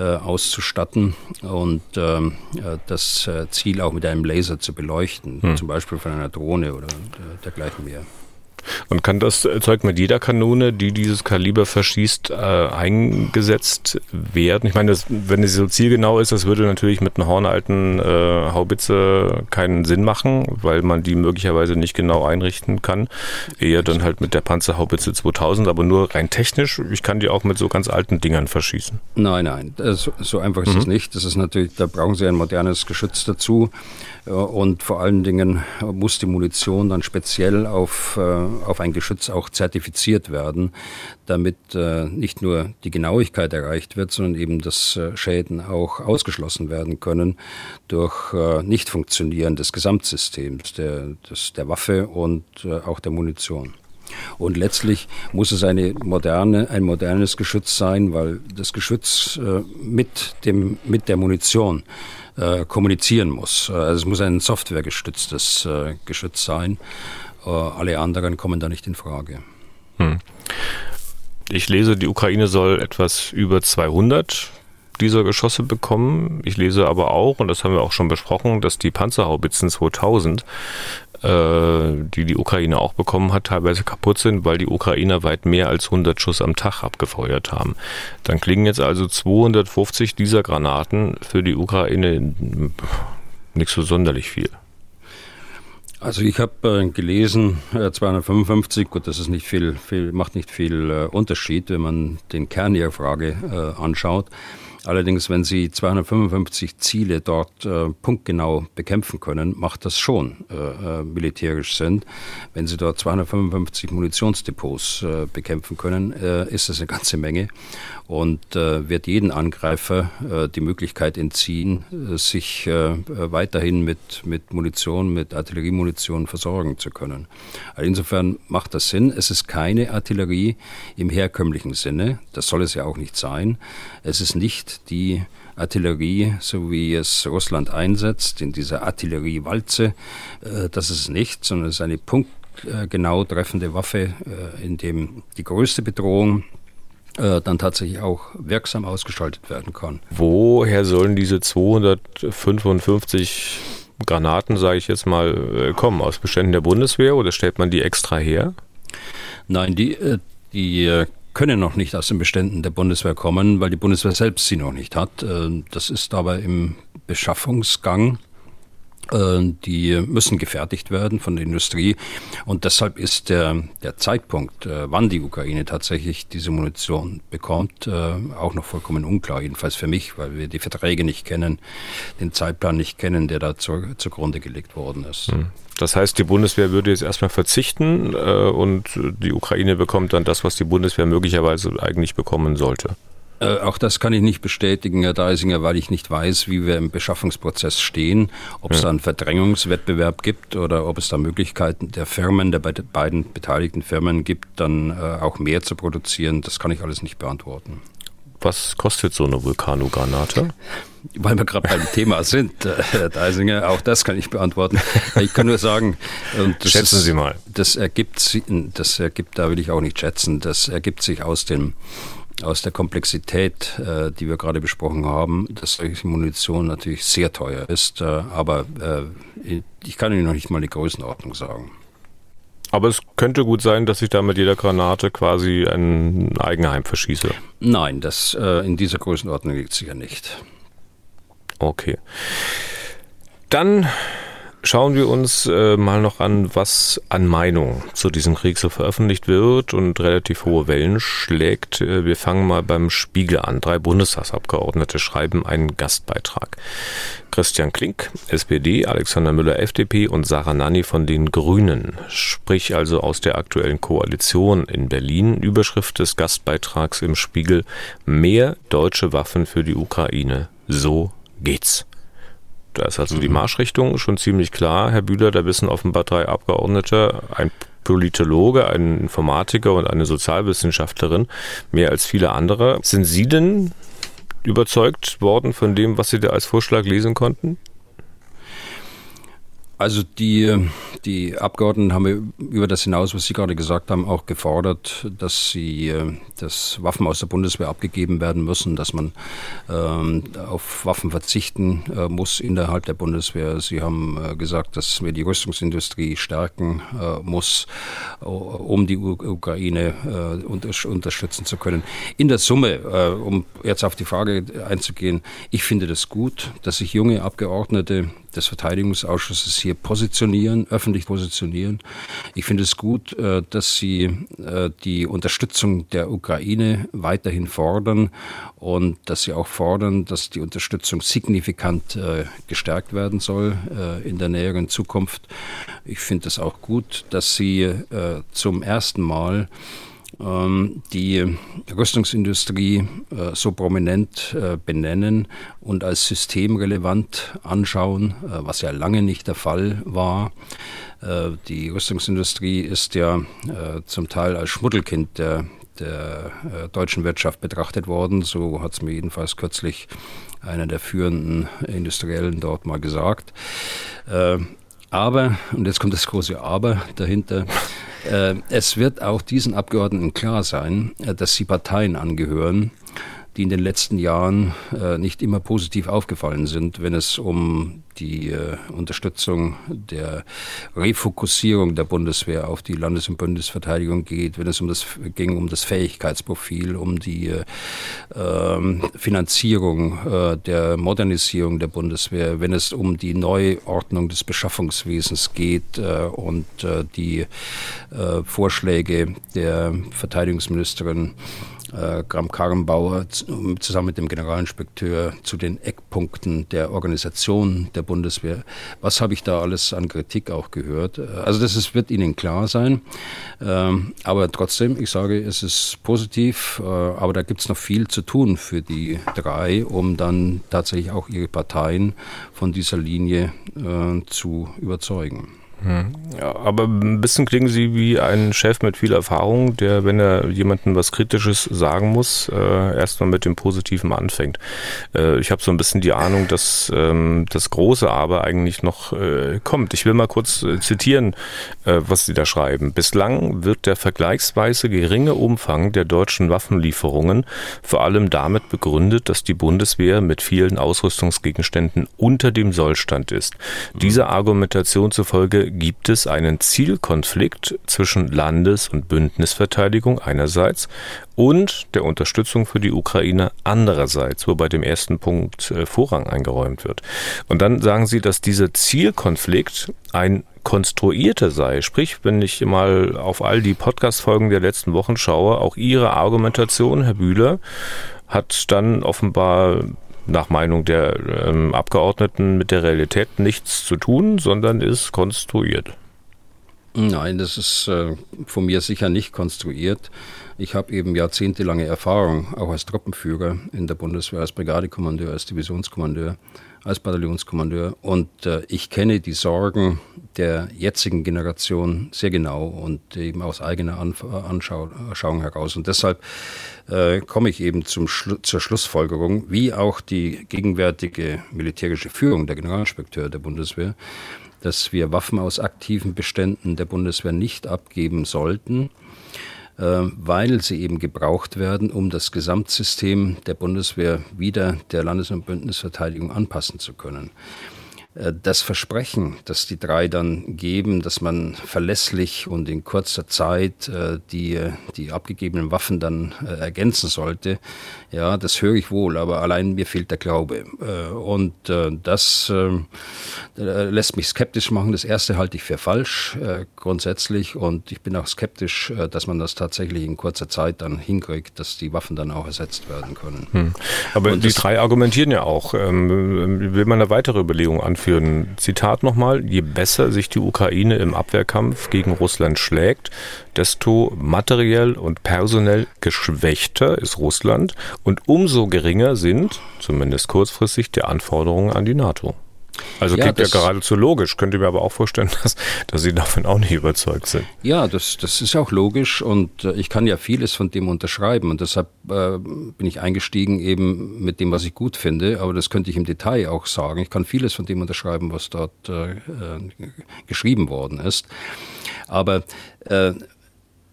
[0.00, 5.56] auszustatten und ähm, äh, das äh, Ziel auch mit einem Laser zu beleuchten, hm.
[5.56, 6.88] zum Beispiel von einer Drohne oder
[7.44, 8.04] dergleichen mehr.
[8.88, 14.68] Und kann das Zeug mit jeder Kanone, die dieses Kaliber verschießt, äh, eingesetzt werden?
[14.68, 18.02] Ich meine, das, wenn es so zielgenau ist, das würde natürlich mit einer hornalten äh,
[18.52, 23.08] Haubitze keinen Sinn machen, weil man die möglicherweise nicht genau einrichten kann.
[23.58, 26.80] Eher dann halt mit der Panzerhaubitze 2000, aber nur rein technisch.
[26.90, 29.00] Ich kann die auch mit so ganz alten Dingern verschießen.
[29.14, 30.92] Nein, nein, das, so einfach ist es mhm.
[30.92, 31.14] nicht.
[31.14, 33.70] Das ist natürlich, da brauchen Sie ein modernes Geschütz dazu.
[34.24, 39.48] Und vor allen Dingen muss die Munition dann speziell auf, äh, auf ein Geschütz auch
[39.50, 40.72] zertifiziert werden,
[41.26, 46.70] damit äh, nicht nur die Genauigkeit erreicht wird, sondern eben, dass äh, Schäden auch ausgeschlossen
[46.70, 47.36] werden können
[47.88, 48.32] durch
[48.62, 52.44] Nichtfunktionieren des Gesamtsystems, der, des, der Waffe und
[52.86, 53.74] auch der Munition.
[54.38, 59.38] Und letztlich muss es eine moderne, ein modernes Geschütz sein, weil das Geschütz
[59.82, 61.82] mit, dem, mit der Munition
[62.34, 63.68] äh, kommunizieren muss.
[63.68, 66.78] Äh, also es muss ein softwaregestütztes äh, Geschütz sein.
[67.44, 69.38] Äh, alle anderen kommen da nicht in Frage.
[69.98, 70.18] Hm.
[71.50, 74.50] Ich lese, die Ukraine soll etwas über 200
[75.00, 76.40] dieser Geschosse bekommen.
[76.44, 80.44] Ich lese aber auch, und das haben wir auch schon besprochen, dass die Panzerhaubitzen 2000
[81.22, 85.68] äh, die die Ukraine auch bekommen hat, teilweise kaputt sind, weil die Ukrainer weit mehr
[85.68, 87.76] als 100 Schuss am Tag abgefeuert haben.
[88.24, 92.34] Dann klingen jetzt also 250 dieser Granaten für die Ukraine
[93.54, 94.50] nicht so sonderlich viel.
[96.02, 100.50] Also ich habe äh, gelesen, äh, 255, gut, das ist nicht viel, viel macht nicht
[100.50, 104.28] viel äh, Unterschied, wenn man den Kern Ihrer Frage äh, anschaut.
[104.84, 110.54] Allerdings, wenn Sie 255 Ziele dort äh, punktgenau bekämpfen können, macht das schon äh,
[111.00, 112.02] äh militärisch Sinn.
[112.52, 117.46] Wenn Sie dort 255 Munitionsdepots äh, bekämpfen können, äh, ist das eine ganze Menge
[118.08, 124.52] und äh, wird jeden Angreifer äh, die Möglichkeit entziehen, äh, sich äh, weiterhin mit, mit
[124.52, 127.26] Munition, mit Artilleriemunition versorgen zu können.
[127.74, 129.10] Also insofern macht das Sinn.
[129.10, 130.56] Es ist keine Artillerie
[130.96, 132.18] im herkömmlichen Sinne.
[132.32, 133.58] Das soll es ja auch nicht sein.
[134.02, 135.22] Es ist nicht die
[135.56, 139.94] Artillerie, so wie es Russland einsetzt, in dieser Artilleriewalze.
[140.42, 145.22] Äh, das ist es nicht, sondern es ist eine punktgenau treffende Waffe, äh, in dem
[145.36, 146.61] die größte Bedrohung äh,
[147.16, 149.98] dann tatsächlich auch wirksam ausgeschaltet werden kann.
[150.10, 153.58] Woher sollen diese 255
[154.06, 156.00] Granaten, sage ich jetzt mal, äh, kommen?
[156.00, 158.54] Aus Beständen der Bundeswehr oder stellt man die extra her?
[159.48, 160.18] Nein, die, äh,
[160.52, 161.04] die
[161.34, 164.72] können noch nicht aus den Beständen der Bundeswehr kommen, weil die Bundeswehr selbst sie noch
[164.72, 165.24] nicht hat.
[165.70, 166.74] Das ist aber im
[167.06, 168.18] Beschaffungsgang äh,
[169.12, 171.96] die müssen gefertigt werden von der Industrie.
[172.46, 177.90] Und deshalb ist der, der Zeitpunkt, äh, wann die Ukraine tatsächlich diese Munition bekommt, äh,
[177.90, 179.42] auch noch vollkommen unklar.
[179.42, 181.58] Jedenfalls für mich, weil wir die Verträge nicht kennen,
[182.20, 185.28] den Zeitplan nicht kennen, der da zu, zugrunde gelegt worden ist.
[185.30, 185.46] Hm.
[185.78, 190.54] Das heißt, die Bundeswehr würde jetzt erstmal verzichten und die Ukraine bekommt dann das, was
[190.54, 192.94] die Bundeswehr möglicherweise eigentlich bekommen sollte.
[193.42, 196.76] Äh, auch das kann ich nicht bestätigen, Herr Deisinger, weil ich nicht weiß, wie wir
[196.76, 198.30] im Beschaffungsprozess stehen,
[198.60, 198.84] ob es ja.
[198.84, 204.22] da einen Verdrängungswettbewerb gibt oder ob es da Möglichkeiten der Firmen, der beiden beteiligten Firmen
[204.22, 206.40] gibt, dann äh, auch mehr zu produzieren.
[206.42, 207.80] Das kann ich alles nicht beantworten.
[208.40, 210.50] Was kostet so eine Vulkanogranate?
[211.16, 214.80] Weil wir gerade beim Thema sind, äh, Herr Deisinger, auch das kann ich beantworten.
[215.20, 215.96] Ich kann nur sagen,
[216.64, 217.34] schätzen Sie mal.
[217.46, 218.40] Das ergibt,
[218.74, 221.74] das ergibt, da will ich auch nicht schätzen, das ergibt sich aus dem
[222.44, 227.68] aus der Komplexität, äh, die wir gerade besprochen haben, dass solche Munition natürlich sehr teuer
[227.68, 228.00] ist.
[228.00, 231.70] Äh, aber äh, ich kann Ihnen noch nicht mal die Größenordnung sagen.
[232.70, 237.30] Aber es könnte gut sein, dass ich da mit jeder Granate quasi ein Eigenheim verschieße.
[237.60, 240.42] Nein, das äh, in dieser Größenordnung liegt sicher nicht.
[241.58, 241.98] Okay.
[243.50, 243.86] Dann
[244.64, 249.26] Schauen wir uns äh, mal noch an, was an Meinung zu diesem Krieg so veröffentlicht
[249.26, 251.80] wird und relativ hohe Wellen schlägt.
[251.80, 253.60] Äh, wir fangen mal beim Spiegel an.
[253.60, 256.58] Drei Bundestagsabgeordnete schreiben einen Gastbeitrag.
[257.32, 263.20] Christian Klink, SPD, Alexander Müller, FDP und Sarah Nanni von den Grünen, sprich also aus
[263.20, 265.38] der aktuellen Koalition in Berlin.
[265.38, 267.64] Überschrift des Gastbeitrags im Spiegel
[268.06, 270.48] Mehr deutsche Waffen für die Ukraine.
[270.68, 271.10] So
[271.40, 271.84] geht's.
[272.74, 273.20] Da ist also mhm.
[273.20, 275.30] die Marschrichtung schon ziemlich klar, Herr Bühler.
[275.30, 277.50] Da wissen offenbar drei Abgeordnete, ein
[277.84, 281.26] Politologe, ein Informatiker und eine Sozialwissenschaftlerin
[281.72, 282.78] mehr als viele andere.
[282.82, 283.72] Sind Sie denn
[284.44, 287.58] überzeugt worden von dem, was Sie da als Vorschlag lesen konnten?
[289.82, 290.68] Also die,
[291.04, 295.92] die Abgeordneten haben über das hinaus, was Sie gerade gesagt haben, auch gefordert, dass sie,
[296.38, 299.10] dass Waffen aus der Bundeswehr abgegeben werden müssen, dass man
[299.68, 303.60] ähm, auf Waffen verzichten äh, muss innerhalb der Bundeswehr.
[303.60, 307.66] Sie haben äh, gesagt, dass wir die Rüstungsindustrie stärken äh, muss,
[308.20, 311.82] um die Ukraine äh, unter unterstützen zu können.
[312.18, 316.76] In der Summe, äh, um jetzt auf die Frage einzugehen, ich finde das gut, dass
[316.76, 321.80] sich junge Abgeordnete des Verteidigungsausschusses hier positionieren, öffentlich positionieren.
[322.34, 324.04] Ich finde es gut, äh, dass Sie
[324.38, 328.10] äh, die Unterstützung der Ukraine weiterhin fordern
[328.56, 333.56] und dass Sie auch fordern, dass die Unterstützung signifikant äh, gestärkt werden soll
[334.04, 335.28] in der näheren Zukunft.
[335.84, 337.72] Ich finde es auch gut, dass Sie
[338.32, 339.48] zum ersten Mal
[340.22, 341.36] die
[341.76, 342.78] Rüstungsindustrie
[343.10, 345.26] äh, so prominent äh, benennen
[345.60, 350.32] und als systemrelevant anschauen, äh, was ja lange nicht der Fall war.
[351.48, 353.22] Die Rüstungsindustrie ist ja
[353.86, 355.46] zum Teil als Schmuddelkind der,
[355.80, 356.30] der
[356.70, 358.22] deutschen Wirtschaft betrachtet worden.
[358.22, 359.88] So hat es mir jedenfalls kürzlich
[360.40, 363.32] einer der führenden Industriellen dort mal gesagt.
[364.92, 367.46] Aber, und jetzt kommt das große Aber dahinter,
[368.10, 372.72] äh, es wird auch diesen Abgeordneten klar sein, äh, dass sie Parteien angehören,
[373.36, 378.30] die in den letzten Jahren äh, nicht immer positiv aufgefallen sind, wenn es um die
[378.30, 380.24] äh, Unterstützung der
[380.76, 385.48] Refokussierung der Bundeswehr auf die Landes- und Bundesverteidigung geht, wenn es um das ging um
[385.48, 387.44] das Fähigkeitsprofil, um die äh,
[388.14, 395.78] ähm, Finanzierung äh, der Modernisierung der Bundeswehr, wenn es um die Neuordnung des Beschaffungswesens geht
[395.78, 397.26] äh, und äh, die
[398.24, 401.12] Vorschläge der Verteidigungsministerin
[401.72, 408.44] äh, Kram-Karrenbauer zusammen mit dem Generalinspekteur zu den Eckpunkten der Organisation der Bundeswehr.
[408.80, 410.98] Was habe ich da alles an Kritik auch gehört?
[410.98, 412.82] Äh, also das ist, wird Ihnen klar sein.
[413.40, 417.88] Ähm, aber trotzdem, ich sage, es ist positiv, äh, aber da gibt es noch viel
[417.88, 421.94] zu tun für die drei, um dann tatsächlich auch ihre Parteien
[422.32, 425.41] von dieser Linie äh, zu überzeugen.
[426.18, 430.28] Ja, aber ein bisschen klingen Sie wie ein Chef mit viel Erfahrung, der, wenn er
[430.28, 434.38] jemandem was Kritisches sagen muss, äh, erstmal mit dem Positiven anfängt.
[434.94, 438.92] Äh, ich habe so ein bisschen die Ahnung, dass ähm, das große Aber eigentlich noch
[438.92, 439.74] äh, kommt.
[439.74, 441.14] Ich will mal kurz äh, zitieren,
[441.64, 442.72] äh, was Sie da schreiben.
[442.72, 447.24] Bislang wird der vergleichsweise geringe Umfang der deutschen Waffenlieferungen
[447.62, 453.34] vor allem damit begründet, dass die Bundeswehr mit vielen Ausrüstungsgegenständen unter dem Sollstand ist.
[453.74, 460.68] Dieser Argumentation zufolge gibt es einen Zielkonflikt zwischen Landes- und Bündnisverteidigung einerseits
[461.14, 466.64] und der Unterstützung für die Ukraine andererseits, wo bei dem ersten Punkt äh, Vorrang eingeräumt
[466.64, 466.82] wird.
[467.28, 471.60] Und dann sagen Sie, dass dieser Zielkonflikt ein konstruierter sei.
[471.60, 476.82] Sprich, wenn ich mal auf all die Podcast-Folgen der letzten Wochen schaue, auch Ihre Argumentation,
[476.82, 477.38] Herr Bühler,
[478.08, 479.60] hat dann offenbar
[480.06, 485.76] nach Meinung der ähm, Abgeordneten mit der Realität nichts zu tun, sondern ist konstruiert.
[486.74, 489.90] Nein, das ist äh, von mir sicher nicht konstruiert.
[490.38, 496.16] Ich habe eben jahrzehntelange Erfahrung, auch als Truppenführer in der Bundeswehr, als Brigadekommandeur, als Divisionskommandeur,
[496.64, 497.76] als Bataillonskommandeur.
[497.82, 499.80] Und äh, ich kenne die Sorgen
[500.16, 505.56] der jetzigen Generation sehr genau und eben aus eigener Anschauung heraus.
[505.56, 506.02] Und deshalb
[506.68, 512.36] äh, komme ich eben zum Schlu zur Schlussfolgerung, wie auch die gegenwärtige militärische Führung, der
[512.36, 513.74] Generalinspekteur der Bundeswehr,
[514.42, 518.70] dass wir Waffen aus aktiven Beständen der Bundeswehr nicht abgeben sollten,
[519.56, 526.10] weil sie eben gebraucht werden, um das Gesamtsystem der Bundeswehr wieder der Landes- und Bündnisverteidigung
[526.10, 527.10] anpassen zu können.
[527.94, 533.68] Äh, das Versprechen, das die drei dann geben, dass man verlässlich und in kurzer Zeit
[533.68, 534.38] äh, die,
[534.76, 537.38] die abgegebenen Waffen dann äh, ergänzen sollte,
[537.90, 540.44] ja, das höre ich wohl, aber allein mir fehlt der Glaube.
[540.94, 542.32] Und das
[543.36, 544.72] lässt mich skeptisch machen.
[544.72, 546.16] Das erste halte ich für falsch
[546.56, 551.38] grundsätzlich und ich bin auch skeptisch, dass man das tatsächlich in kurzer Zeit dann hinkriegt,
[551.38, 553.26] dass die Waffen dann auch ersetzt werden können.
[553.32, 553.54] Hm.
[553.92, 555.52] Aber und die drei argumentieren ja auch.
[555.52, 557.92] Ähm, will man eine weitere Überlegung anführen?
[557.92, 558.28] anführen.
[558.36, 562.90] Zitat nochmal, je besser sich die Ukraine im Abwehrkampf gegen Russland schlägt,
[563.36, 571.52] desto materiell und personell geschwächter ist Russland und umso geringer sind, zumindest kurzfristig, die Anforderungen
[571.52, 572.14] an die NATO.
[572.80, 574.16] Also ja, klingt ja geradezu logisch.
[574.16, 575.36] Könnte mir aber auch vorstellen, dass,
[575.66, 577.24] dass Sie davon auch nicht überzeugt sind.
[577.42, 581.30] Ja, das, das ist auch logisch und äh, ich kann ja vieles von dem unterschreiben
[581.30, 585.50] und deshalb äh, bin ich eingestiegen eben mit dem, was ich gut finde, aber das
[585.50, 586.80] könnte ich im Detail auch sagen.
[586.80, 588.98] Ich kann vieles von dem unterschreiben, was dort äh, äh
[590.06, 591.06] geschrieben worden ist.
[591.88, 592.24] Aber
[592.66, 592.92] äh,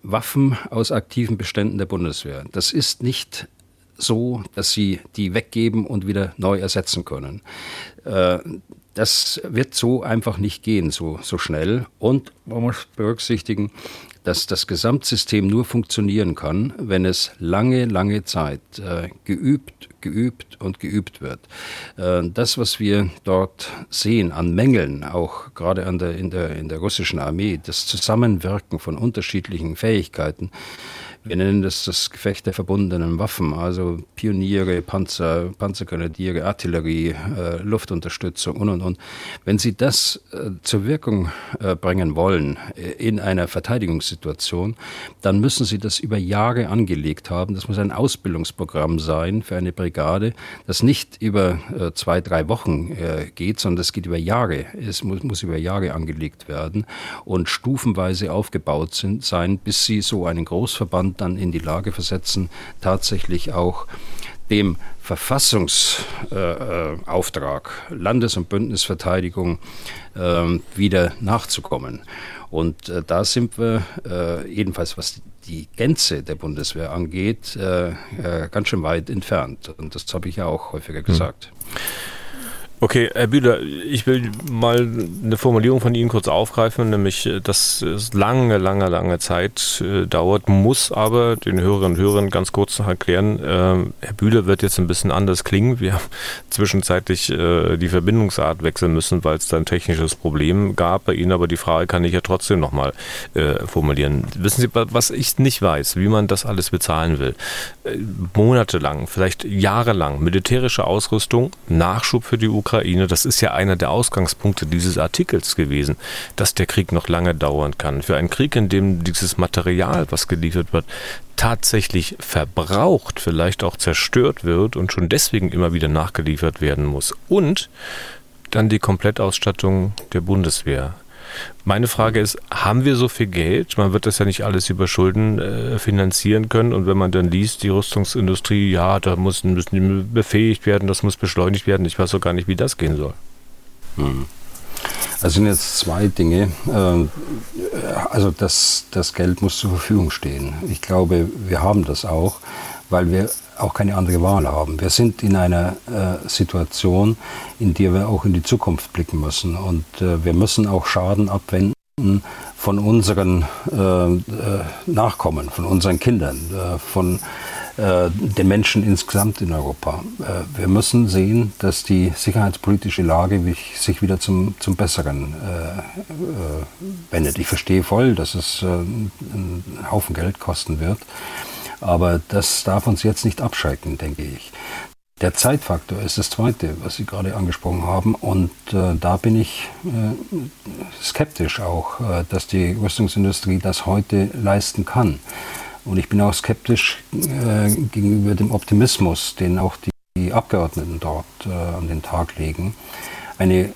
[0.03, 3.47] Waffen aus aktiven Beständen der Bundeswehr, das ist nicht
[3.99, 7.41] so, dass sie die weggeben und wieder neu ersetzen können.
[8.05, 8.39] Äh,
[8.95, 11.85] das wird so einfach nicht gehen, so, so schnell.
[11.99, 13.71] Und man muss berücksichtigen,
[14.23, 20.79] dass das Gesamtsystem nur funktionieren kann, wenn es lange, lange Zeit äh, geübt, geübt und
[20.79, 21.39] geübt wird.
[21.97, 26.79] Äh, das, was wir dort sehen an Mängeln, auch gerade der, in, der, in der
[26.79, 30.51] russischen Armee, das Zusammenwirken von unterschiedlichen Fähigkeiten,
[31.29, 38.57] wir nennen das das Gefecht der verbundenen Waffen, also Pioniere, Panzer, Panzergrenadiere, Artillerie, äh, Luftunterstützung
[38.57, 38.97] und und und.
[39.45, 44.75] Wenn Sie das äh, zur Wirkung äh, bringen wollen äh, in einer Verteidigungssituation,
[45.21, 47.53] dann müssen Sie das über Jahre angelegt haben.
[47.53, 50.33] Das muss ein Ausbildungsprogramm sein für eine Brigade,
[50.65, 54.65] das nicht über äh, zwei, drei Wochen äh, geht, sondern das geht über Jahre.
[54.75, 56.87] Es muss, muss über Jahre angelegt werden
[57.23, 62.49] und stufenweise aufgebaut sind, sein, bis Sie so einen Großverband dann in die Lage versetzen,
[62.81, 63.85] tatsächlich auch
[64.49, 69.59] dem Verfassungsauftrag äh, Landes- und Bündnisverteidigung
[70.15, 72.01] äh, wieder nachzukommen.
[72.49, 77.95] Und äh, da sind wir, äh, jedenfalls was die Gänze der Bundeswehr angeht, äh, äh,
[78.51, 79.73] ganz schön weit entfernt.
[79.77, 81.05] Und das habe ich ja auch häufiger hm.
[81.05, 81.45] gesagt.
[81.45, 81.51] Hm.
[82.81, 87.81] Okay, Herr Bühler, ich will mal eine Formulierung von Ihnen kurz aufgreifen, nämlich, äh, dass
[87.81, 92.79] es lange, lange, lange Zeit äh, dauert, muss aber den Hörerinnen und Hörern ganz kurz
[92.79, 95.81] noch erklären, äh, Herr Bühler wird jetzt ein bisschen anders klingen.
[95.81, 96.05] Wir haben
[96.49, 101.47] zwischenzeitlich die Verbindungsart wechseln müssen, weil es da ein technisches Problem gab bei Ihnen, aber
[101.47, 102.93] die Frage kann ich ja trotzdem nochmal
[103.65, 104.25] formulieren.
[104.35, 107.35] Wissen Sie, was ich nicht weiß, wie man das alles bezahlen will?
[108.35, 113.89] Monatelang, vielleicht jahrelang militärische Ausrüstung, Nachschub für die Ukraine, Ukraine, das ist ja einer der
[113.89, 115.97] Ausgangspunkte dieses Artikels gewesen,
[116.35, 118.03] dass der Krieg noch lange dauern kann.
[118.03, 120.85] Für einen Krieg, in dem dieses Material, was geliefert wird,
[121.35, 127.15] tatsächlich verbraucht, vielleicht auch zerstört wird und schon deswegen immer wieder nachgeliefert werden muss.
[127.27, 127.71] Und
[128.51, 130.93] dann die Komplettausstattung der Bundeswehr.
[131.65, 133.77] Meine Frage ist, haben wir so viel Geld?
[133.77, 136.73] Man wird das ja nicht alles über Schulden äh, finanzieren können.
[136.73, 141.03] Und wenn man dann liest, die Rüstungsindustrie, ja, da müssen, müssen die befähigt werden, das
[141.03, 141.85] muss beschleunigt werden.
[141.85, 143.13] Ich weiß auch gar nicht, wie das gehen soll.
[143.95, 144.25] Hm.
[145.21, 146.51] Also sind jetzt zwei Dinge.
[146.73, 147.09] Ähm,
[148.09, 150.53] also das, das Geld muss zur Verfügung stehen.
[150.69, 152.39] Ich glaube, wir haben das auch,
[152.89, 154.79] weil wir auch keine andere Wahl haben.
[154.79, 157.17] Wir sind in einer äh, Situation,
[157.59, 159.55] in der wir auch in die Zukunft blicken müssen.
[159.55, 161.73] Und äh, wir müssen auch Schaden abwenden
[162.55, 164.19] von unseren äh, äh
[164.85, 167.19] Nachkommen, von unseren Kindern, äh, von
[167.77, 170.03] äh, den Menschen insgesamt in Europa.
[170.55, 173.41] wir müssen sehen, dass die sicherheitspolitische Lage
[173.75, 175.33] sich wieder zum, zum Besseren
[177.09, 177.39] wendet.
[177.39, 179.11] Ich verstehe voll, dass es einen
[179.89, 180.99] Haufen Geld kosten wird.
[181.81, 184.51] Aber das darf uns jetzt nicht abschrecken, denke ich.
[185.21, 188.15] Der Zeitfaktor ist das Zweite, was Sie gerade angesprochen haben.
[188.15, 190.37] Und äh, da bin ich äh,
[191.03, 195.19] skeptisch auch, äh, dass die Rüstungsindustrie das heute leisten kann.
[195.83, 199.89] Und ich bin auch skeptisch äh, gegenüber dem Optimismus, den auch die,
[200.33, 202.75] Abgeordneten dort äh, an den Tag legen.
[203.37, 203.71] Eine äh,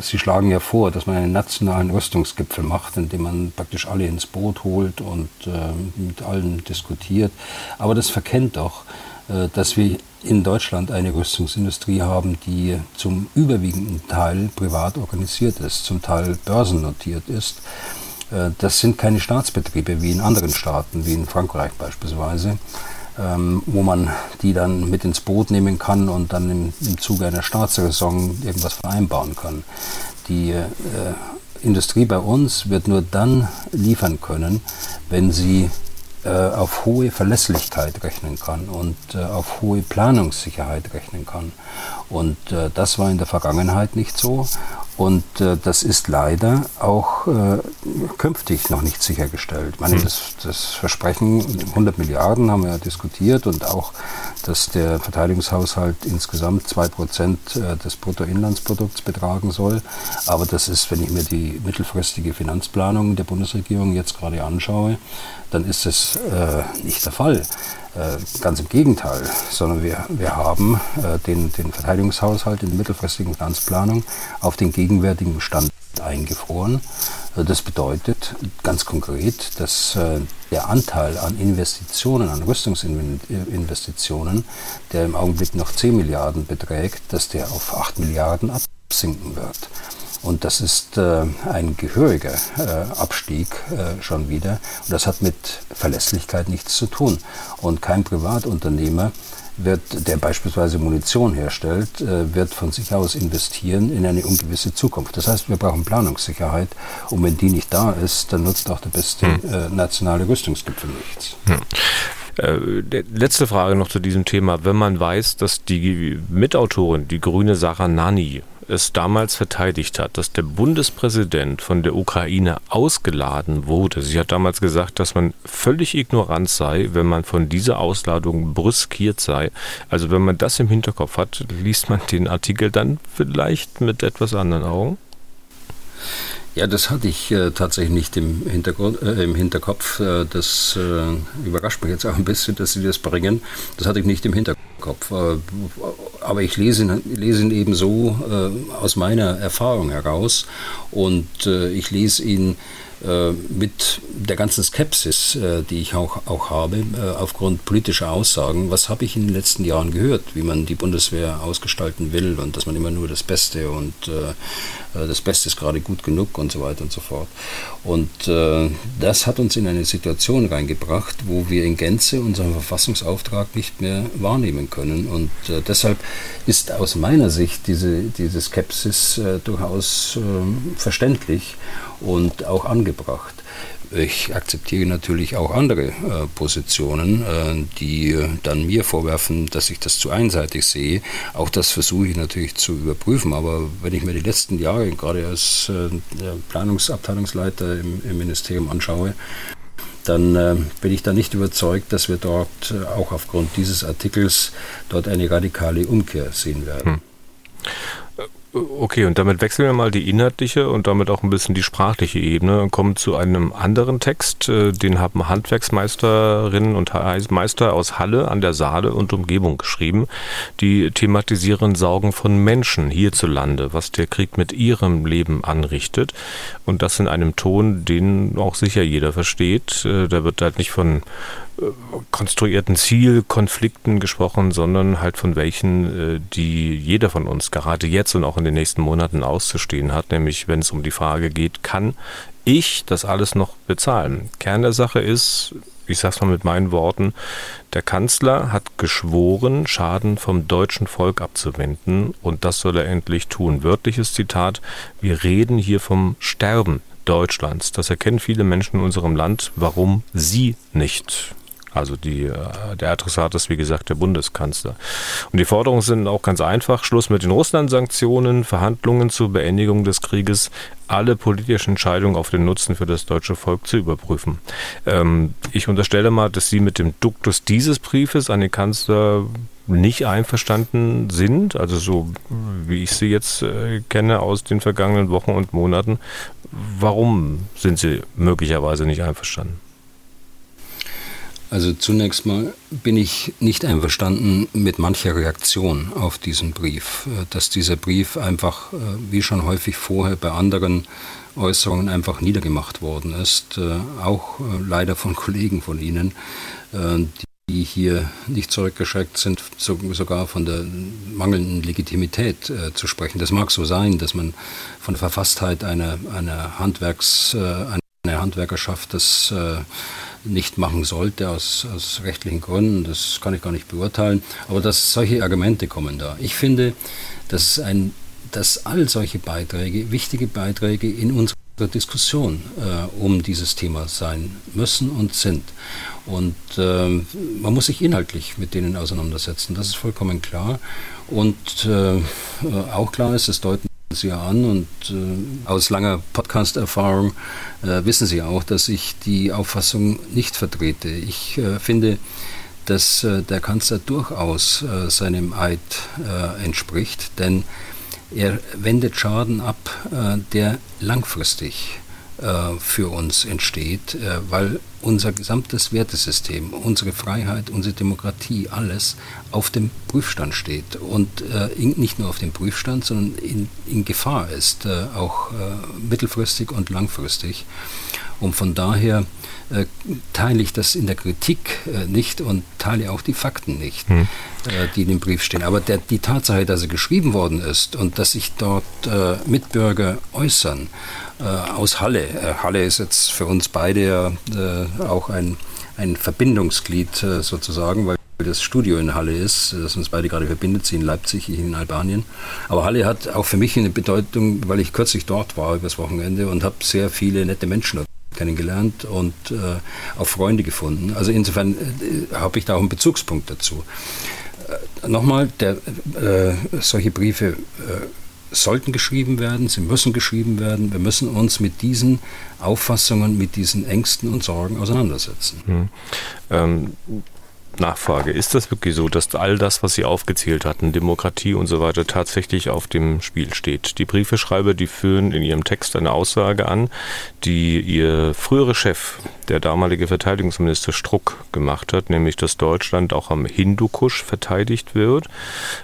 [0.00, 4.26] Sie schlagen ja vor, dass man einen nationalen Rüstungsgipfel macht, indem man praktisch alle ins
[4.26, 5.50] Boot holt und äh,
[5.96, 7.32] mit allen diskutiert.
[7.78, 8.84] Aber das verkennt doch,
[9.28, 15.84] äh, dass wir in Deutschland eine Rüstungsindustrie haben, die zum überwiegenden Teil privat organisiert ist,
[15.84, 17.60] zum Teil börsennotiert ist.
[18.30, 22.58] Äh, das sind keine Staatsbetriebe wie in anderen Staaten, wie in Frankreich beispielsweise
[23.18, 24.10] ähm, wo man
[24.42, 28.74] die dann mit ins Boot nehmen kann und dann im, im Zuge einer Staatsräson irgendwas
[28.74, 29.64] vereinbaren kann.
[30.28, 30.64] Die äh,
[31.62, 34.60] Industrie bei uns wird nur dann liefern können,
[35.08, 35.70] wenn sie
[36.24, 41.52] äh, auf hohe Verlässlichkeit rechnen kann und äh, auf hohe Planungssicherheit rechnen kann.
[42.08, 44.46] Und äh, das war in der Vergangenheit nicht so.
[44.98, 47.58] Und äh, das ist leider auch äh,
[48.18, 49.74] künftig noch nicht sichergestellt.
[49.74, 50.02] Ich meine, hm.
[50.02, 53.92] das, das, Versprechen 100 Milliarden haben wir ja diskutiert und auch,
[54.44, 59.82] dass der Verteidigungshaushalt insgesamt 2 Prozent äh, des Bruttoinlandsprodukts betragen soll.
[60.26, 64.98] Aber das ist, wenn ich mir die mittelfristige Finanzplanung der Bundesregierung jetzt gerade anschaue,
[65.52, 67.42] dann ist es äh, nicht der Fall.
[67.98, 73.34] Äh, ganz im Gegenteil, sondern wir, wir haben äh, den, den Verteidigungshaushalt in der mittelfristigen
[73.34, 74.04] Finanzplanung
[74.40, 76.80] auf den gegenwärtigen Stand eingefroren.
[77.36, 79.98] Äh, das bedeutet ganz konkret, dass
[80.52, 84.44] der Anteil an Investitionen, an Rüstungsinvestitionen,
[84.92, 89.68] der im Augenblick noch 10 Milliarden beträgt, dass der auf 8 Milliarden absinken wird.
[90.22, 94.60] Und das ist äh, ein gehöriger äh, Abstieg äh, schon wieder.
[94.82, 95.34] Und das hat mit
[95.72, 97.18] Verlässlichkeit nichts zu tun.
[97.58, 99.12] Und kein Privatunternehmer
[99.58, 105.16] wird, der beispielsweise Munition herstellt, äh, wird von sich aus investieren in eine ungewisse Zukunft.
[105.16, 106.68] Das heißt, wir brauchen Planungssicherheit.
[107.10, 109.40] Und wenn die nicht da ist, dann nutzt auch der beste hm.
[109.52, 111.36] Äh, nationale Rüstungsgipfel nichts.
[111.46, 111.60] Hm.
[112.38, 114.64] Äh, letzte Frage noch zu diesem Thema.
[114.64, 120.32] Wenn man weiß, dass die Mitautorin, die grüne Sarah Nani, es damals verteidigt hat, dass
[120.32, 124.02] der Bundespräsident von der Ukraine ausgeladen wurde.
[124.02, 129.20] Sie hat damals gesagt, dass man völlig ignorant sei, wenn man von dieser Ausladung brüskiert
[129.20, 129.50] sei.
[129.88, 134.34] Also wenn man das im Hinterkopf hat, liest man den Artikel dann vielleicht mit etwas
[134.34, 134.98] anderen Augen?
[136.54, 140.00] Ja, das hatte ich äh, tatsächlich nicht im, Hintergrund, äh, im Hinterkopf.
[140.00, 143.42] Äh, das äh, überrascht mich jetzt auch ein bisschen, dass Sie das bringen.
[143.76, 145.12] Das hatte ich nicht im Hinterkopf.
[146.28, 150.46] Äh, aber ich lese ihn, lese ihn eben so äh, aus meiner Erfahrung heraus.
[150.90, 152.56] Und ich lese ihn
[153.06, 158.72] äh, mit der ganzen Skepsis, äh, die ich auch, auch habe, äh, aufgrund politischer Aussagen,
[158.72, 162.56] was habe ich in den letzten Jahren gehört, wie man die Bundeswehr ausgestalten will und
[162.56, 163.94] dass man immer nur das Beste und
[164.94, 167.28] das Beste ist gerade gut genug und so weiter und so fort.
[167.84, 168.08] Und
[169.00, 174.06] das hat uns in eine Situation reingebracht, wo wir in Gänze unseren Verfassungsauftrag nicht mehr
[174.14, 175.06] wahrnehmen können.
[175.08, 175.30] Und
[175.66, 175.98] deshalb
[176.46, 180.18] ist aus meiner Sicht diese, diese Skepsis durchaus
[180.76, 181.56] verständlich
[182.00, 183.34] und auch angebracht.
[183.90, 189.78] Ich akzeptiere natürlich auch andere äh, Positionen, äh, die äh, dann mir vorwerfen, dass ich
[189.78, 191.00] das zu einseitig sehe.
[191.32, 193.32] Auch das versuche ich natürlich zu überprüfen.
[193.32, 195.88] Aber wenn ich mir die letzten Jahre gerade als äh,
[196.50, 199.14] Planungsabteilungsleiter im, im, Ministerium anschaue,
[200.04, 204.52] dann äh, bin ich da nicht überzeugt, dass wir dort äh, auch aufgrund dieses Artikels
[204.90, 206.94] dort eine radikale Umkehr sehen werden.
[206.94, 207.00] Hm.
[208.54, 212.18] Okay, und damit wechseln wir mal die inhaltliche und damit auch ein bisschen die sprachliche
[212.18, 214.48] Ebene und kommen zu einem anderen Text.
[214.48, 216.92] Äh, den haben Handwerksmeisterinnen und
[217.30, 220.08] Meister aus Halle an der Saale und Umgebung geschrieben.
[220.60, 226.14] Die thematisieren Sorgen von Menschen hierzulande, was der Krieg mit ihrem Leben anrichtet.
[226.64, 229.84] Und das in einem Ton, den auch sicher jeder versteht.
[229.84, 231.02] Äh, da wird halt nicht von
[232.10, 238.24] konstruierten Zielkonflikten gesprochen, sondern halt von welchen, äh, die jeder von uns gerade jetzt und
[238.24, 241.94] auch in den nächsten Monaten auszustehen hat, nämlich wenn es um die Frage geht, kann
[242.44, 244.30] ich das alles noch bezahlen?
[244.38, 245.54] Kern der Sache ist,
[245.86, 247.12] ich sage es mal mit meinen Worten,
[247.72, 253.64] der Kanzler hat geschworen, Schaden vom deutschen Volk abzuwenden und das soll er endlich tun.
[253.64, 254.62] Wörtliches Zitat,
[255.00, 257.72] wir reden hier vom Sterben Deutschlands.
[257.72, 259.50] Das erkennen viele Menschen in unserem Land.
[259.56, 261.34] Warum sie nicht?
[261.78, 264.74] Also die, äh, der Adressat ist wie gesagt der Bundeskanzler.
[265.30, 266.84] Und die Forderungen sind auch ganz einfach.
[266.84, 270.50] Schluss mit den Russland-Sanktionen, Verhandlungen zur Beendigung des Krieges,
[270.88, 274.38] alle politischen Entscheidungen auf den Nutzen für das deutsche Volk zu überprüfen.
[274.86, 279.26] Ähm, ich unterstelle mal, dass Sie mit dem Duktus dieses Briefes an den Kanzler
[279.68, 282.10] nicht einverstanden sind, also so
[282.66, 285.98] wie ich sie jetzt äh, kenne aus den vergangenen Wochen und Monaten.
[286.80, 289.60] Warum sind Sie möglicherweise nicht einverstanden?
[291.50, 297.48] Also zunächst mal bin ich nicht einverstanden mit mancher Reaktion auf diesen Brief, äh, dass
[297.48, 298.76] dieser Brief einfach, äh,
[299.10, 300.86] wie schon häufig vorher bei anderen
[301.36, 306.12] Äußerungen, einfach niedergemacht worden ist, äh, auch leider von Kollegen von Ihnen,
[307.48, 310.64] die hier nicht zurückgeschreckt sind, sogar von der
[311.14, 313.18] mangelnden Legitimität zu sprechen.
[313.18, 314.34] Das mag so sein, dass man
[314.80, 319.32] von der Verfasstheit einer, einer Handwerks, einer Handwerkerschaft das
[320.24, 324.22] nicht machen sollte aus, aus rechtlichen Gründen, das kann ich gar nicht beurteilen.
[324.48, 326.16] Aber dass solche Argumente kommen da.
[326.20, 326.74] Ich finde,
[327.28, 327.94] dass, ein,
[328.32, 331.36] dass all solche Beiträge wichtige Beiträge in unserer
[331.72, 335.42] Diskussion äh, um dieses Thema sein müssen und sind.
[336.06, 336.88] Und äh,
[337.40, 340.58] man muss sich inhaltlich mit denen auseinandersetzen, das ist vollkommen klar.
[341.08, 342.00] Und äh,
[342.72, 347.14] auch klar ist, es deuten Sie an und äh, aus langer Podcast-Erfahrung
[347.62, 350.90] äh, wissen Sie auch, dass ich die Auffassung nicht vertrete.
[350.90, 351.96] Ich äh, finde,
[352.66, 355.60] dass äh, der Kanzler durchaus äh, seinem Eid
[356.04, 357.44] äh, entspricht, denn
[358.14, 359.58] er wendet Schaden ab,
[360.32, 361.78] der langfristig
[362.58, 363.98] für uns entsteht,
[364.30, 368.96] weil unser gesamtes Wertesystem, unsere Freiheit, unsere Demokratie, alles
[369.30, 374.30] auf dem Prüfstand steht und äh, nicht nur auf dem Prüfstand, sondern in, in Gefahr
[374.30, 375.34] ist, äh, auch äh,
[375.88, 377.44] mittelfristig und langfristig.
[378.20, 379.04] Und von daher
[379.50, 379.64] äh,
[380.12, 384.06] teile ich das in der Kritik äh, nicht und teile auch die Fakten nicht, hm.
[384.46, 385.42] äh, die in dem Brief stehen.
[385.42, 388.64] Aber der, die Tatsache, dass er geschrieben worden ist und dass sich dort
[389.26, 390.68] Mitbürger äußern
[391.56, 395.36] aus Halle, Halle ist jetzt für uns beide ja auch ein,
[395.76, 400.76] ein Verbindungsglied sozusagen, weil das Studio in Halle ist, das uns beide gerade verbindet, sie
[400.76, 402.04] in Leipzig, ich in Albanien.
[402.48, 406.28] Aber Halle hat auch für mich eine Bedeutung, weil ich kürzlich dort war übers Wochenende
[406.28, 409.60] und habe sehr viele nette Menschen dort kennengelernt und äh,
[410.00, 410.94] auch Freunde gefunden.
[410.96, 413.62] Also insofern äh, habe ich da auch einen Bezugspunkt dazu.
[414.82, 417.34] Äh, Nochmal, der, äh, solche Briefe äh,
[418.32, 420.72] sollten geschrieben werden, sie müssen geschrieben werden.
[420.72, 422.00] Wir müssen uns mit diesen
[422.40, 425.42] Auffassungen, mit diesen Ängsten und Sorgen auseinandersetzen.
[425.46, 425.68] Hm.
[426.30, 426.72] Ähm,
[427.60, 428.10] Nachfrage.
[428.10, 431.86] Ist das wirklich so, dass all das, was Sie aufgezählt hatten, Demokratie und so weiter,
[431.86, 433.78] tatsächlich auf dem Spiel steht?
[433.78, 436.70] Die Briefeschreiber, die führen in ihrem Text eine Aussage an,
[437.24, 438.98] die ihr früherer Chef,
[439.28, 445.06] der damalige Verteidigungsminister Struck, gemacht hat, nämlich, dass Deutschland auch am Hindukusch verteidigt wird.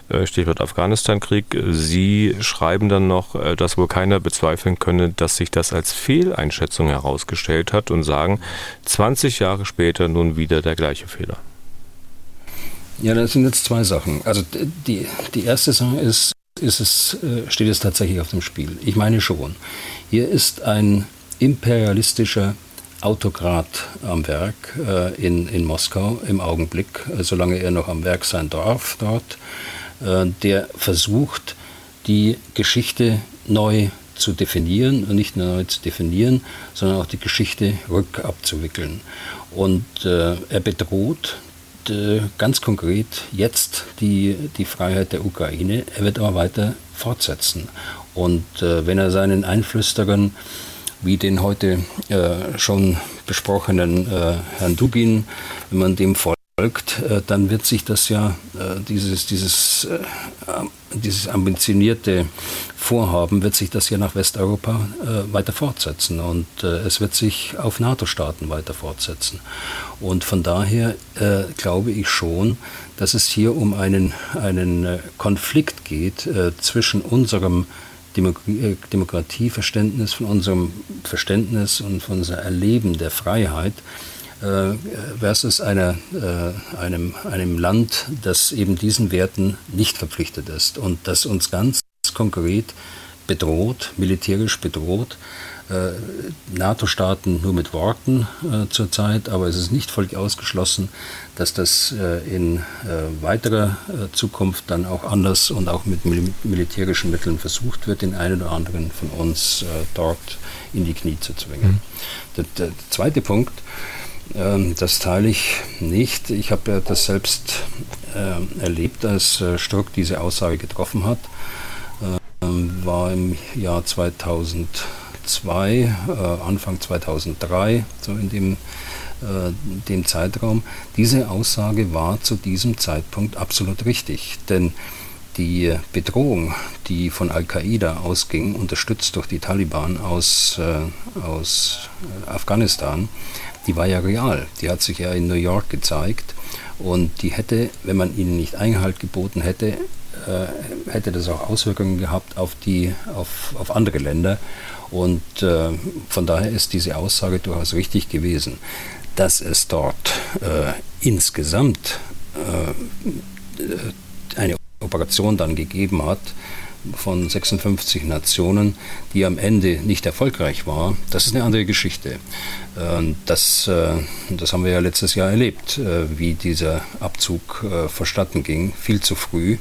[0.08, 1.46] Äh, Stichwort Afghanistan-Krieg.
[1.70, 6.88] Sie schreiben dann noch, äh, dass wohl keiner bezweifeln könne, dass sich das als Fehleinschätzung
[6.88, 8.40] herausgestellt hat und sagen,
[8.84, 11.38] 20 Jahre später nun wieder der gleiche Fehler.
[13.02, 14.22] Ja, das sind jetzt zwei Sachen.
[14.24, 14.42] Also
[14.86, 18.78] die, die erste Sache ist, ist es, äh, steht es tatsächlich auf dem Spiel.
[18.84, 19.56] Ich meine schon.
[20.10, 21.06] Hier ist ein
[21.38, 22.54] imperialistischer
[23.00, 23.66] Autokrat
[24.02, 26.86] am Werk äh, in, in Moskau im Augenblick,
[27.18, 29.38] äh, solange er noch am Werk sein darf dort,
[30.00, 31.56] äh, der versucht,
[32.06, 36.42] die Geschichte neu zu definieren und nicht nur neu zu definieren,
[36.72, 39.00] sondern auch die Geschichte rückabzuwickeln.
[39.50, 41.36] Und äh, er bedroht
[41.90, 45.84] äh, ganz konkret jetzt die, die Freiheit der Ukraine.
[45.96, 47.68] Er wird aber weiter fortsetzen.
[48.14, 50.34] Und äh, wenn er seinen Einflüsterern,
[51.02, 55.26] wie den heute äh, schon besprochenen äh, Herrn Dugin,
[55.70, 59.98] wenn man dem folgt, folgt, äh, dann wird sich das ja, äh, dieses, dieses, äh,
[60.92, 62.26] dieses ambitionierte
[62.76, 64.88] Vorhaben, wird sich das ja nach Westeuropa
[65.32, 69.40] weiter fortsetzen und es wird sich auf NATO-Staaten weiter fortsetzen.
[70.00, 70.94] Und von daher
[71.56, 72.58] glaube ich schon,
[72.98, 76.28] dass es hier um einen, einen Konflikt geht
[76.60, 77.66] zwischen unserem
[78.16, 80.72] Demokratieverständnis, von unserem
[81.04, 83.72] Verständnis und von unserem Erleben der Freiheit
[85.18, 91.26] versus einer, äh, einem, einem Land, das eben diesen Werten nicht verpflichtet ist und das
[91.26, 91.80] uns ganz
[92.14, 92.74] konkret
[93.26, 95.16] bedroht, militärisch bedroht.
[95.70, 95.92] Äh,
[96.54, 100.90] NATO-Staaten nur mit Worten äh, zurzeit, aber es ist nicht völlig ausgeschlossen,
[101.36, 102.62] dass das äh, in äh,
[103.22, 103.78] weiterer
[104.12, 108.52] Zukunft dann auch anders und auch mit mil militärischen Mitteln versucht wird, den einen oder
[108.52, 109.64] anderen von uns
[109.94, 110.36] dort
[110.74, 111.70] in die Knie zu zwingen.
[111.70, 111.80] Mhm.
[112.36, 113.54] Der, der, zweite Punkt,
[114.32, 116.30] das teile ich nicht.
[116.30, 117.62] Ich habe ja das selbst
[118.14, 121.18] äh, erlebt, als äh, Struck diese Aussage getroffen hat.
[122.42, 125.90] Ähm, war im Jahr 2002, äh,
[126.46, 128.56] Anfang 2003, so in dem,
[129.88, 130.62] dem Zeitraum.
[130.98, 134.74] Diese Aussage war zu diesem Zeitpunkt absolut richtig, denn
[135.38, 136.54] die Bedrohung,
[136.88, 140.60] die von Al-Qaida ausging, unterstützt durch die Taliban aus,
[141.26, 141.88] aus
[142.26, 143.08] Afghanistan,
[143.66, 144.46] die war ja real.
[144.60, 146.34] Die hat sich ja in New York gezeigt
[146.78, 151.98] und die hätte, wenn man ihnen nicht Einhalt geboten hätte, äh, hätte das auch Auswirkungen
[151.98, 154.38] gehabt auf, die, auf, auf andere Länder.
[154.90, 155.70] Und äh,
[156.08, 158.58] von daher ist diese Aussage durchaus richtig gewesen.
[159.16, 162.00] Dass es dort äh, insgesamt
[162.34, 166.20] äh, eine Operation dann gegeben hat,
[166.96, 168.76] von 56 Nationen,
[169.12, 172.18] die am Ende nicht erfolgreich war, das ist eine andere Geschichte.
[173.26, 173.94] Das, äh,
[174.30, 179.00] das haben wir ja letztes Jahr erlebt, äh, wie dieser Abzug äh, verstatten ging, viel
[179.00, 179.58] zu früh.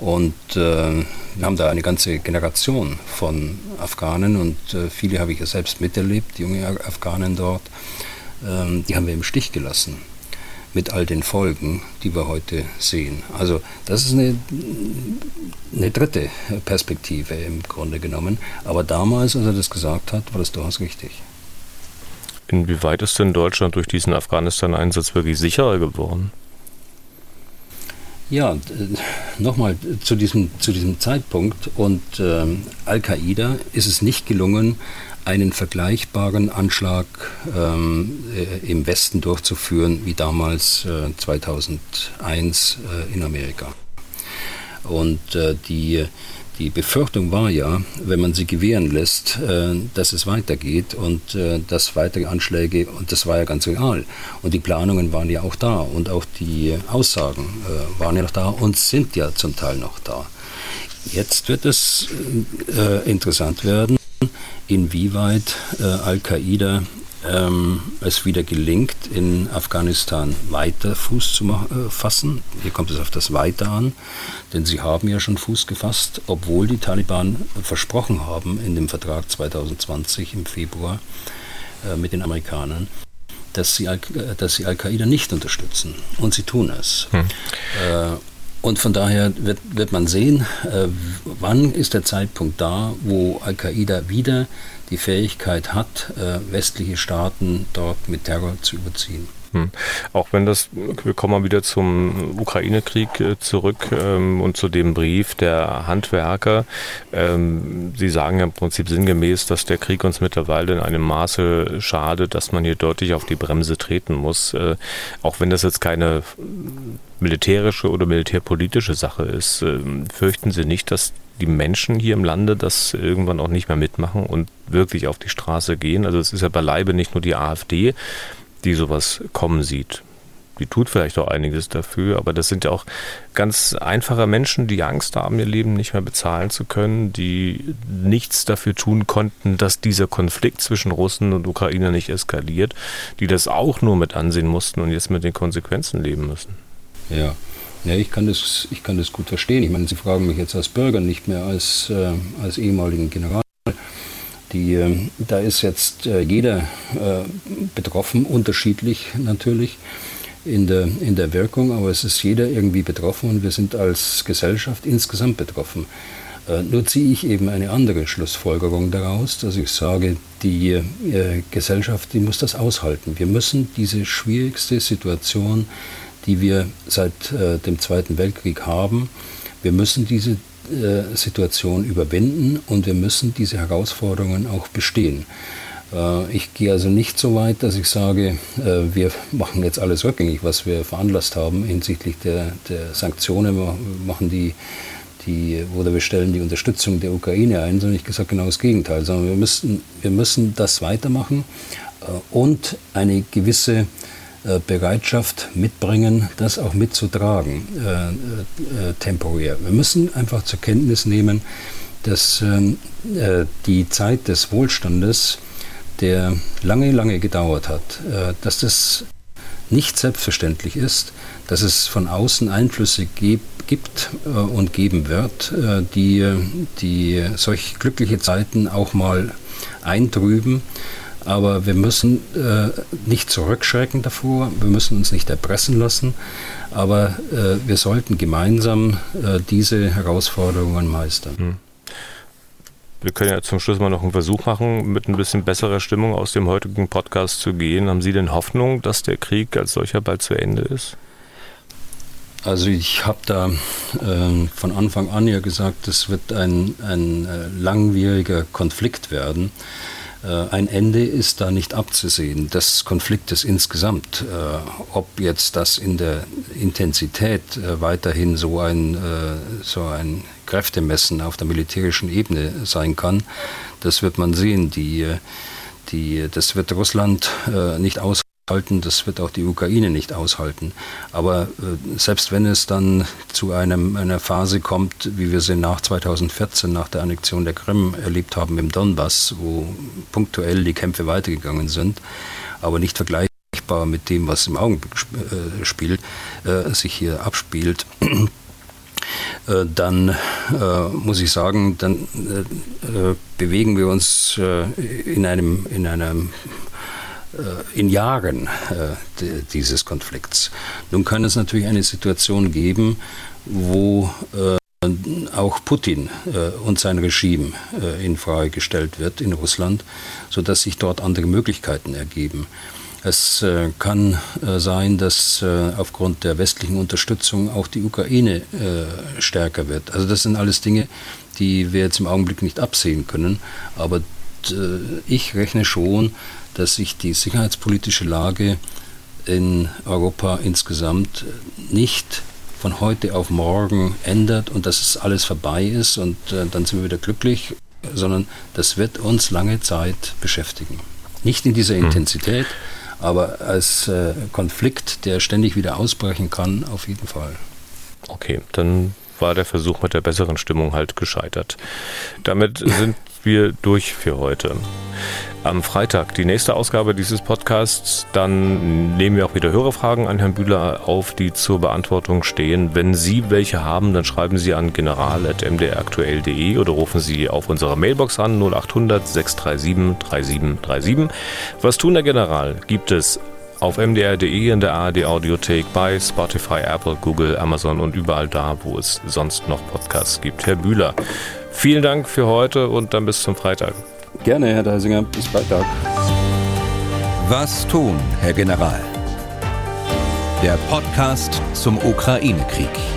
[0.00, 1.06] Und wir
[1.40, 4.58] haben da eine ganze Generation von Afghanen und
[4.90, 7.62] viele habe ich ja selbst miterlebt, junge Afghanen dort,
[8.46, 9.96] ähm, die haben wir im Stich gelassen
[10.76, 13.22] mit all den Folgen, die wir heute sehen.
[13.36, 14.36] Also das ist eine,
[15.74, 16.28] eine dritte
[16.66, 18.38] Perspektive im Grunde genommen.
[18.64, 21.22] Aber damals, als er das gesagt hat, war das durchaus richtig.
[22.48, 26.30] Inwieweit ist denn Deutschland durch diesen Afghanistan-Einsatz wirklich sicherer geworden?
[28.28, 28.58] Ja,
[29.38, 34.80] nochmal zu diesem, zu diesem Zeitpunkt und ähm, Al-Qaida ist es nicht gelungen,
[35.24, 37.06] einen vergleichbaren Anschlag
[37.56, 42.78] ähm, äh, im Westen durchzuführen wie damals äh, 2001
[43.10, 43.72] äh, in Amerika.
[44.82, 46.04] Und äh, die
[46.58, 51.60] die Befürchtung war ja, wenn man sie gewähren lässt, äh, dass es weitergeht und äh,
[51.66, 54.04] dass weitere Anschläge, und das war ja ganz real.
[54.42, 58.30] Und die Planungen waren ja auch da und auch die Aussagen äh, waren ja noch
[58.30, 60.26] da und sind ja zum Teil noch da.
[61.12, 62.08] Jetzt wird es
[63.04, 63.96] interessant werden,
[64.66, 66.82] inwieweit Al-Qaida
[67.30, 72.42] ähm, es wieder gelingt, in Afghanistan weiter Fuß zu äh, fassen.
[72.62, 73.92] Hier kommt es auf das Weiter an,
[74.52, 79.30] denn sie haben ja schon Fuß gefasst, obwohl die Taliban versprochen haben in dem Vertrag
[79.30, 81.00] 2020 im Februar
[81.84, 82.88] äh, mit den Amerikanern,
[83.52, 85.94] dass sie, Al äh, dass sie Al-Qaida nicht unterstützen.
[86.18, 87.08] Und sie tun es.
[87.10, 87.20] Hm.
[87.20, 88.16] Äh,
[88.62, 90.88] und von daher wird, wird man sehen, äh,
[91.24, 94.48] wann ist der Zeitpunkt da, wo Al-Qaida wieder
[94.90, 99.28] die Fähigkeit hat, äh, westliche Staaten dort mit Terror zu überziehen.
[99.52, 99.70] Hm.
[100.12, 104.92] Auch wenn das, wir kommen mal wieder zum Ukraine-Krieg äh, zurück ähm, und zu dem
[104.92, 106.66] Brief der Handwerker.
[107.12, 111.80] Ähm, Sie sagen ja im Prinzip sinngemäß, dass der Krieg uns mittlerweile in einem Maße
[111.80, 114.52] schadet, dass man hier deutlich auf die Bremse treten muss.
[114.54, 114.76] Äh,
[115.22, 116.22] auch wenn das jetzt keine
[117.20, 119.78] militärische oder militärpolitische Sache ist, äh,
[120.12, 124.24] fürchten Sie nicht, dass die Menschen hier im Lande das irgendwann auch nicht mehr mitmachen
[124.24, 126.06] und wirklich auf die Straße gehen.
[126.06, 127.94] Also es ist ja beileibe nicht nur die AfD,
[128.64, 130.02] die sowas kommen sieht.
[130.58, 132.86] Die tut vielleicht auch einiges dafür, aber das sind ja auch
[133.34, 138.46] ganz einfache Menschen, die Angst haben, ihr Leben nicht mehr bezahlen zu können, die nichts
[138.46, 142.74] dafür tun konnten, dass dieser Konflikt zwischen Russen und Ukraine nicht eskaliert,
[143.20, 146.54] die das auch nur mit ansehen mussten und jetzt mit den Konsequenzen leben müssen.
[147.10, 147.36] Ja,
[147.86, 149.62] ja, ich kann das, ich kann das gut verstehen.
[149.62, 152.12] Ich meine, Sie fragen mich jetzt als Bürger, nicht mehr als, äh,
[152.42, 153.42] als ehemaligen General.
[154.52, 156.58] Die, äh, da ist jetzt äh, jeder
[156.94, 157.24] äh,
[157.74, 159.78] betroffen, unterschiedlich natürlich
[160.44, 164.24] in der, in der Wirkung, aber es ist jeder irgendwie betroffen und wir sind als
[164.24, 165.86] Gesellschaft insgesamt betroffen.
[166.48, 170.82] Äh, nur ziehe ich eben eine andere Schlussfolgerung daraus, dass ich sage, die äh,
[171.50, 173.14] Gesellschaft, die muss das aushalten.
[173.18, 175.66] Wir müssen diese schwierigste Situation
[176.26, 179.08] die wir seit äh, dem Zweiten Weltkrieg haben.
[179.62, 180.32] Wir müssen diese
[180.70, 185.26] äh, Situation überwinden und wir müssen diese Herausforderungen auch bestehen.
[185.92, 190.04] Äh, ich gehe also nicht so weit, dass ich sage, äh, wir machen jetzt alles
[190.04, 193.56] rückgängig, was wir veranlasst haben hinsichtlich der, der Sanktionen,
[194.06, 194.54] machen die,
[195.26, 199.04] die, oder wir stellen die Unterstützung der Ukraine ein, sondern ich gesagt genau das Gegenteil,
[199.04, 201.44] sondern wir müssen, wir müssen das weitermachen
[202.00, 203.86] äh, und eine gewisse
[204.66, 209.56] Bereitschaft mitbringen, das auch mitzutragen, äh, äh, temporär.
[209.60, 211.42] Wir müssen einfach zur Kenntnis nehmen,
[212.06, 212.78] dass ähm,
[213.16, 215.38] äh, die Zeit des Wohlstandes,
[216.00, 219.04] der lange, lange gedauert hat, äh, dass das
[219.70, 221.12] nicht selbstverständlich ist,
[221.48, 225.52] dass es von außen Einflüsse gibt äh, und geben wird,
[225.94, 226.24] die,
[226.80, 229.34] die solch glückliche Zeiten auch mal
[229.82, 230.62] eintrüben
[231.26, 232.70] aber wir müssen äh,
[233.04, 236.14] nicht zurückschrecken davor, wir müssen uns nicht erpressen lassen,
[236.70, 241.36] aber äh, wir sollten gemeinsam äh, diese Herausforderungen meistern.
[241.36, 241.56] Hm.
[243.02, 246.14] Wir können ja zum Schluss mal noch einen Versuch machen, mit ein bisschen besserer Stimmung
[246.14, 247.88] aus dem heutigen Podcast zu gehen.
[247.88, 250.96] Haben Sie denn Hoffnung, dass der Krieg als solcher bald zu Ende ist?
[252.42, 257.48] Also ich habe da äh, von Anfang an ja gesagt, es wird ein, ein äh,
[257.58, 259.50] langwieriger Konflikt werden.
[260.26, 264.22] Äh, ein Ende ist da nicht abzusehen des Konfliktes insgesamt.
[264.22, 264.58] Äh,
[264.92, 266.24] ob jetzt das in der
[266.54, 268.96] Intensität äh, weiterhin so ein,
[269.62, 273.22] so ein Kräftemessen auf der militärischen Ebene sein kann,
[273.80, 274.70] das wird man sehen.
[274.70, 275.06] Die,
[275.90, 277.30] die, das wird Russland
[277.78, 280.70] nicht aus halten, das wird auch die Ukraine nicht aushalten.
[281.10, 285.80] Aber äh, selbst wenn es dann zu einem, einer Phase kommt, wie wir sie nach
[285.80, 289.66] 2014, nach der Annexion der Krim erlebt haben im Donbass, wo
[290.12, 292.00] punktuell die Kämpfe weitergegangen sind,
[292.62, 296.00] aber nicht vergleichbar mit dem, was im Augenblick äh, spielt,
[296.44, 297.84] äh, sich hier abspielt,
[299.48, 300.10] äh, dann
[300.52, 302.06] äh, muss ich sagen, dann
[302.84, 304.38] äh, bewegen wir uns
[305.04, 306.75] in einem, in einem äh,
[307.74, 310.50] in Jahren äh, dieses Konflikts.
[310.90, 312.98] Nun kann es natürlich eine Situation geben,
[313.44, 314.56] wo äh,
[315.34, 316.10] auch Putin
[316.64, 317.52] und sein Regime
[318.00, 319.82] in Frage gestellt wird in Russland,
[320.30, 322.46] sodass sich dort andere Möglichkeiten ergeben.
[323.06, 329.22] Es äh, kann äh, sein, dass äh, aufgrund der westlichen Unterstützung auch die Ukraine äh,
[329.22, 329.92] stärker wird.
[329.92, 330.88] Also das sind alles Dinge,
[331.38, 333.38] die wir jetzt im Augenblick nicht absehen können.
[333.76, 334.00] Aber
[335.08, 336.14] ich rechne schon,
[336.58, 338.56] dass sich die sicherheitspolitische Lage
[339.26, 341.24] in Europa insgesamt
[341.70, 342.22] nicht
[342.58, 346.78] von heute auf morgen ändert und dass es alles vorbei ist und äh, dann sind
[346.78, 347.54] wir wieder glücklich,
[347.94, 350.80] sondern das wird uns lange Zeit beschäftigen.
[351.22, 351.84] Nicht in dieser hm.
[351.84, 352.46] Intensität,
[352.98, 357.36] aber als äh, Konflikt, der ständig wieder ausbrechen kann, auf jeden Fall.
[358.08, 361.56] Okay, dann war der Versuch mit der besseren Stimmung halt gescheitert.
[362.22, 362.96] Damit sind
[363.26, 364.56] wir durch für heute.
[365.44, 368.06] Am Freitag die nächste Ausgabe dieses Podcasts.
[368.12, 372.70] Dann nehmen wir auch wieder Hörerfragen an Herrn Bühler auf, die zur Beantwortung stehen.
[372.74, 378.18] Wenn Sie welche haben, dann schreiben Sie an general.mdraktuell.de oder rufen Sie auf unsere Mailbox
[378.18, 381.08] an 0800 637 3737.
[381.60, 382.56] Was tun der General?
[382.66, 383.20] Gibt es
[383.60, 388.78] auf mdr.de in der ARD Audiothek bei Spotify, Apple, Google, Amazon und überall da, wo
[388.78, 390.46] es sonst noch Podcasts gibt.
[390.46, 390.94] Herr Bühler,
[391.56, 393.72] vielen Dank für heute und dann bis zum Freitag.
[394.24, 395.02] Gerne, Herr Deisinger.
[395.02, 395.64] Bis Freitag.
[397.28, 398.80] Was tun, Herr General?
[400.42, 402.95] Der Podcast zum Ukraine-Krieg.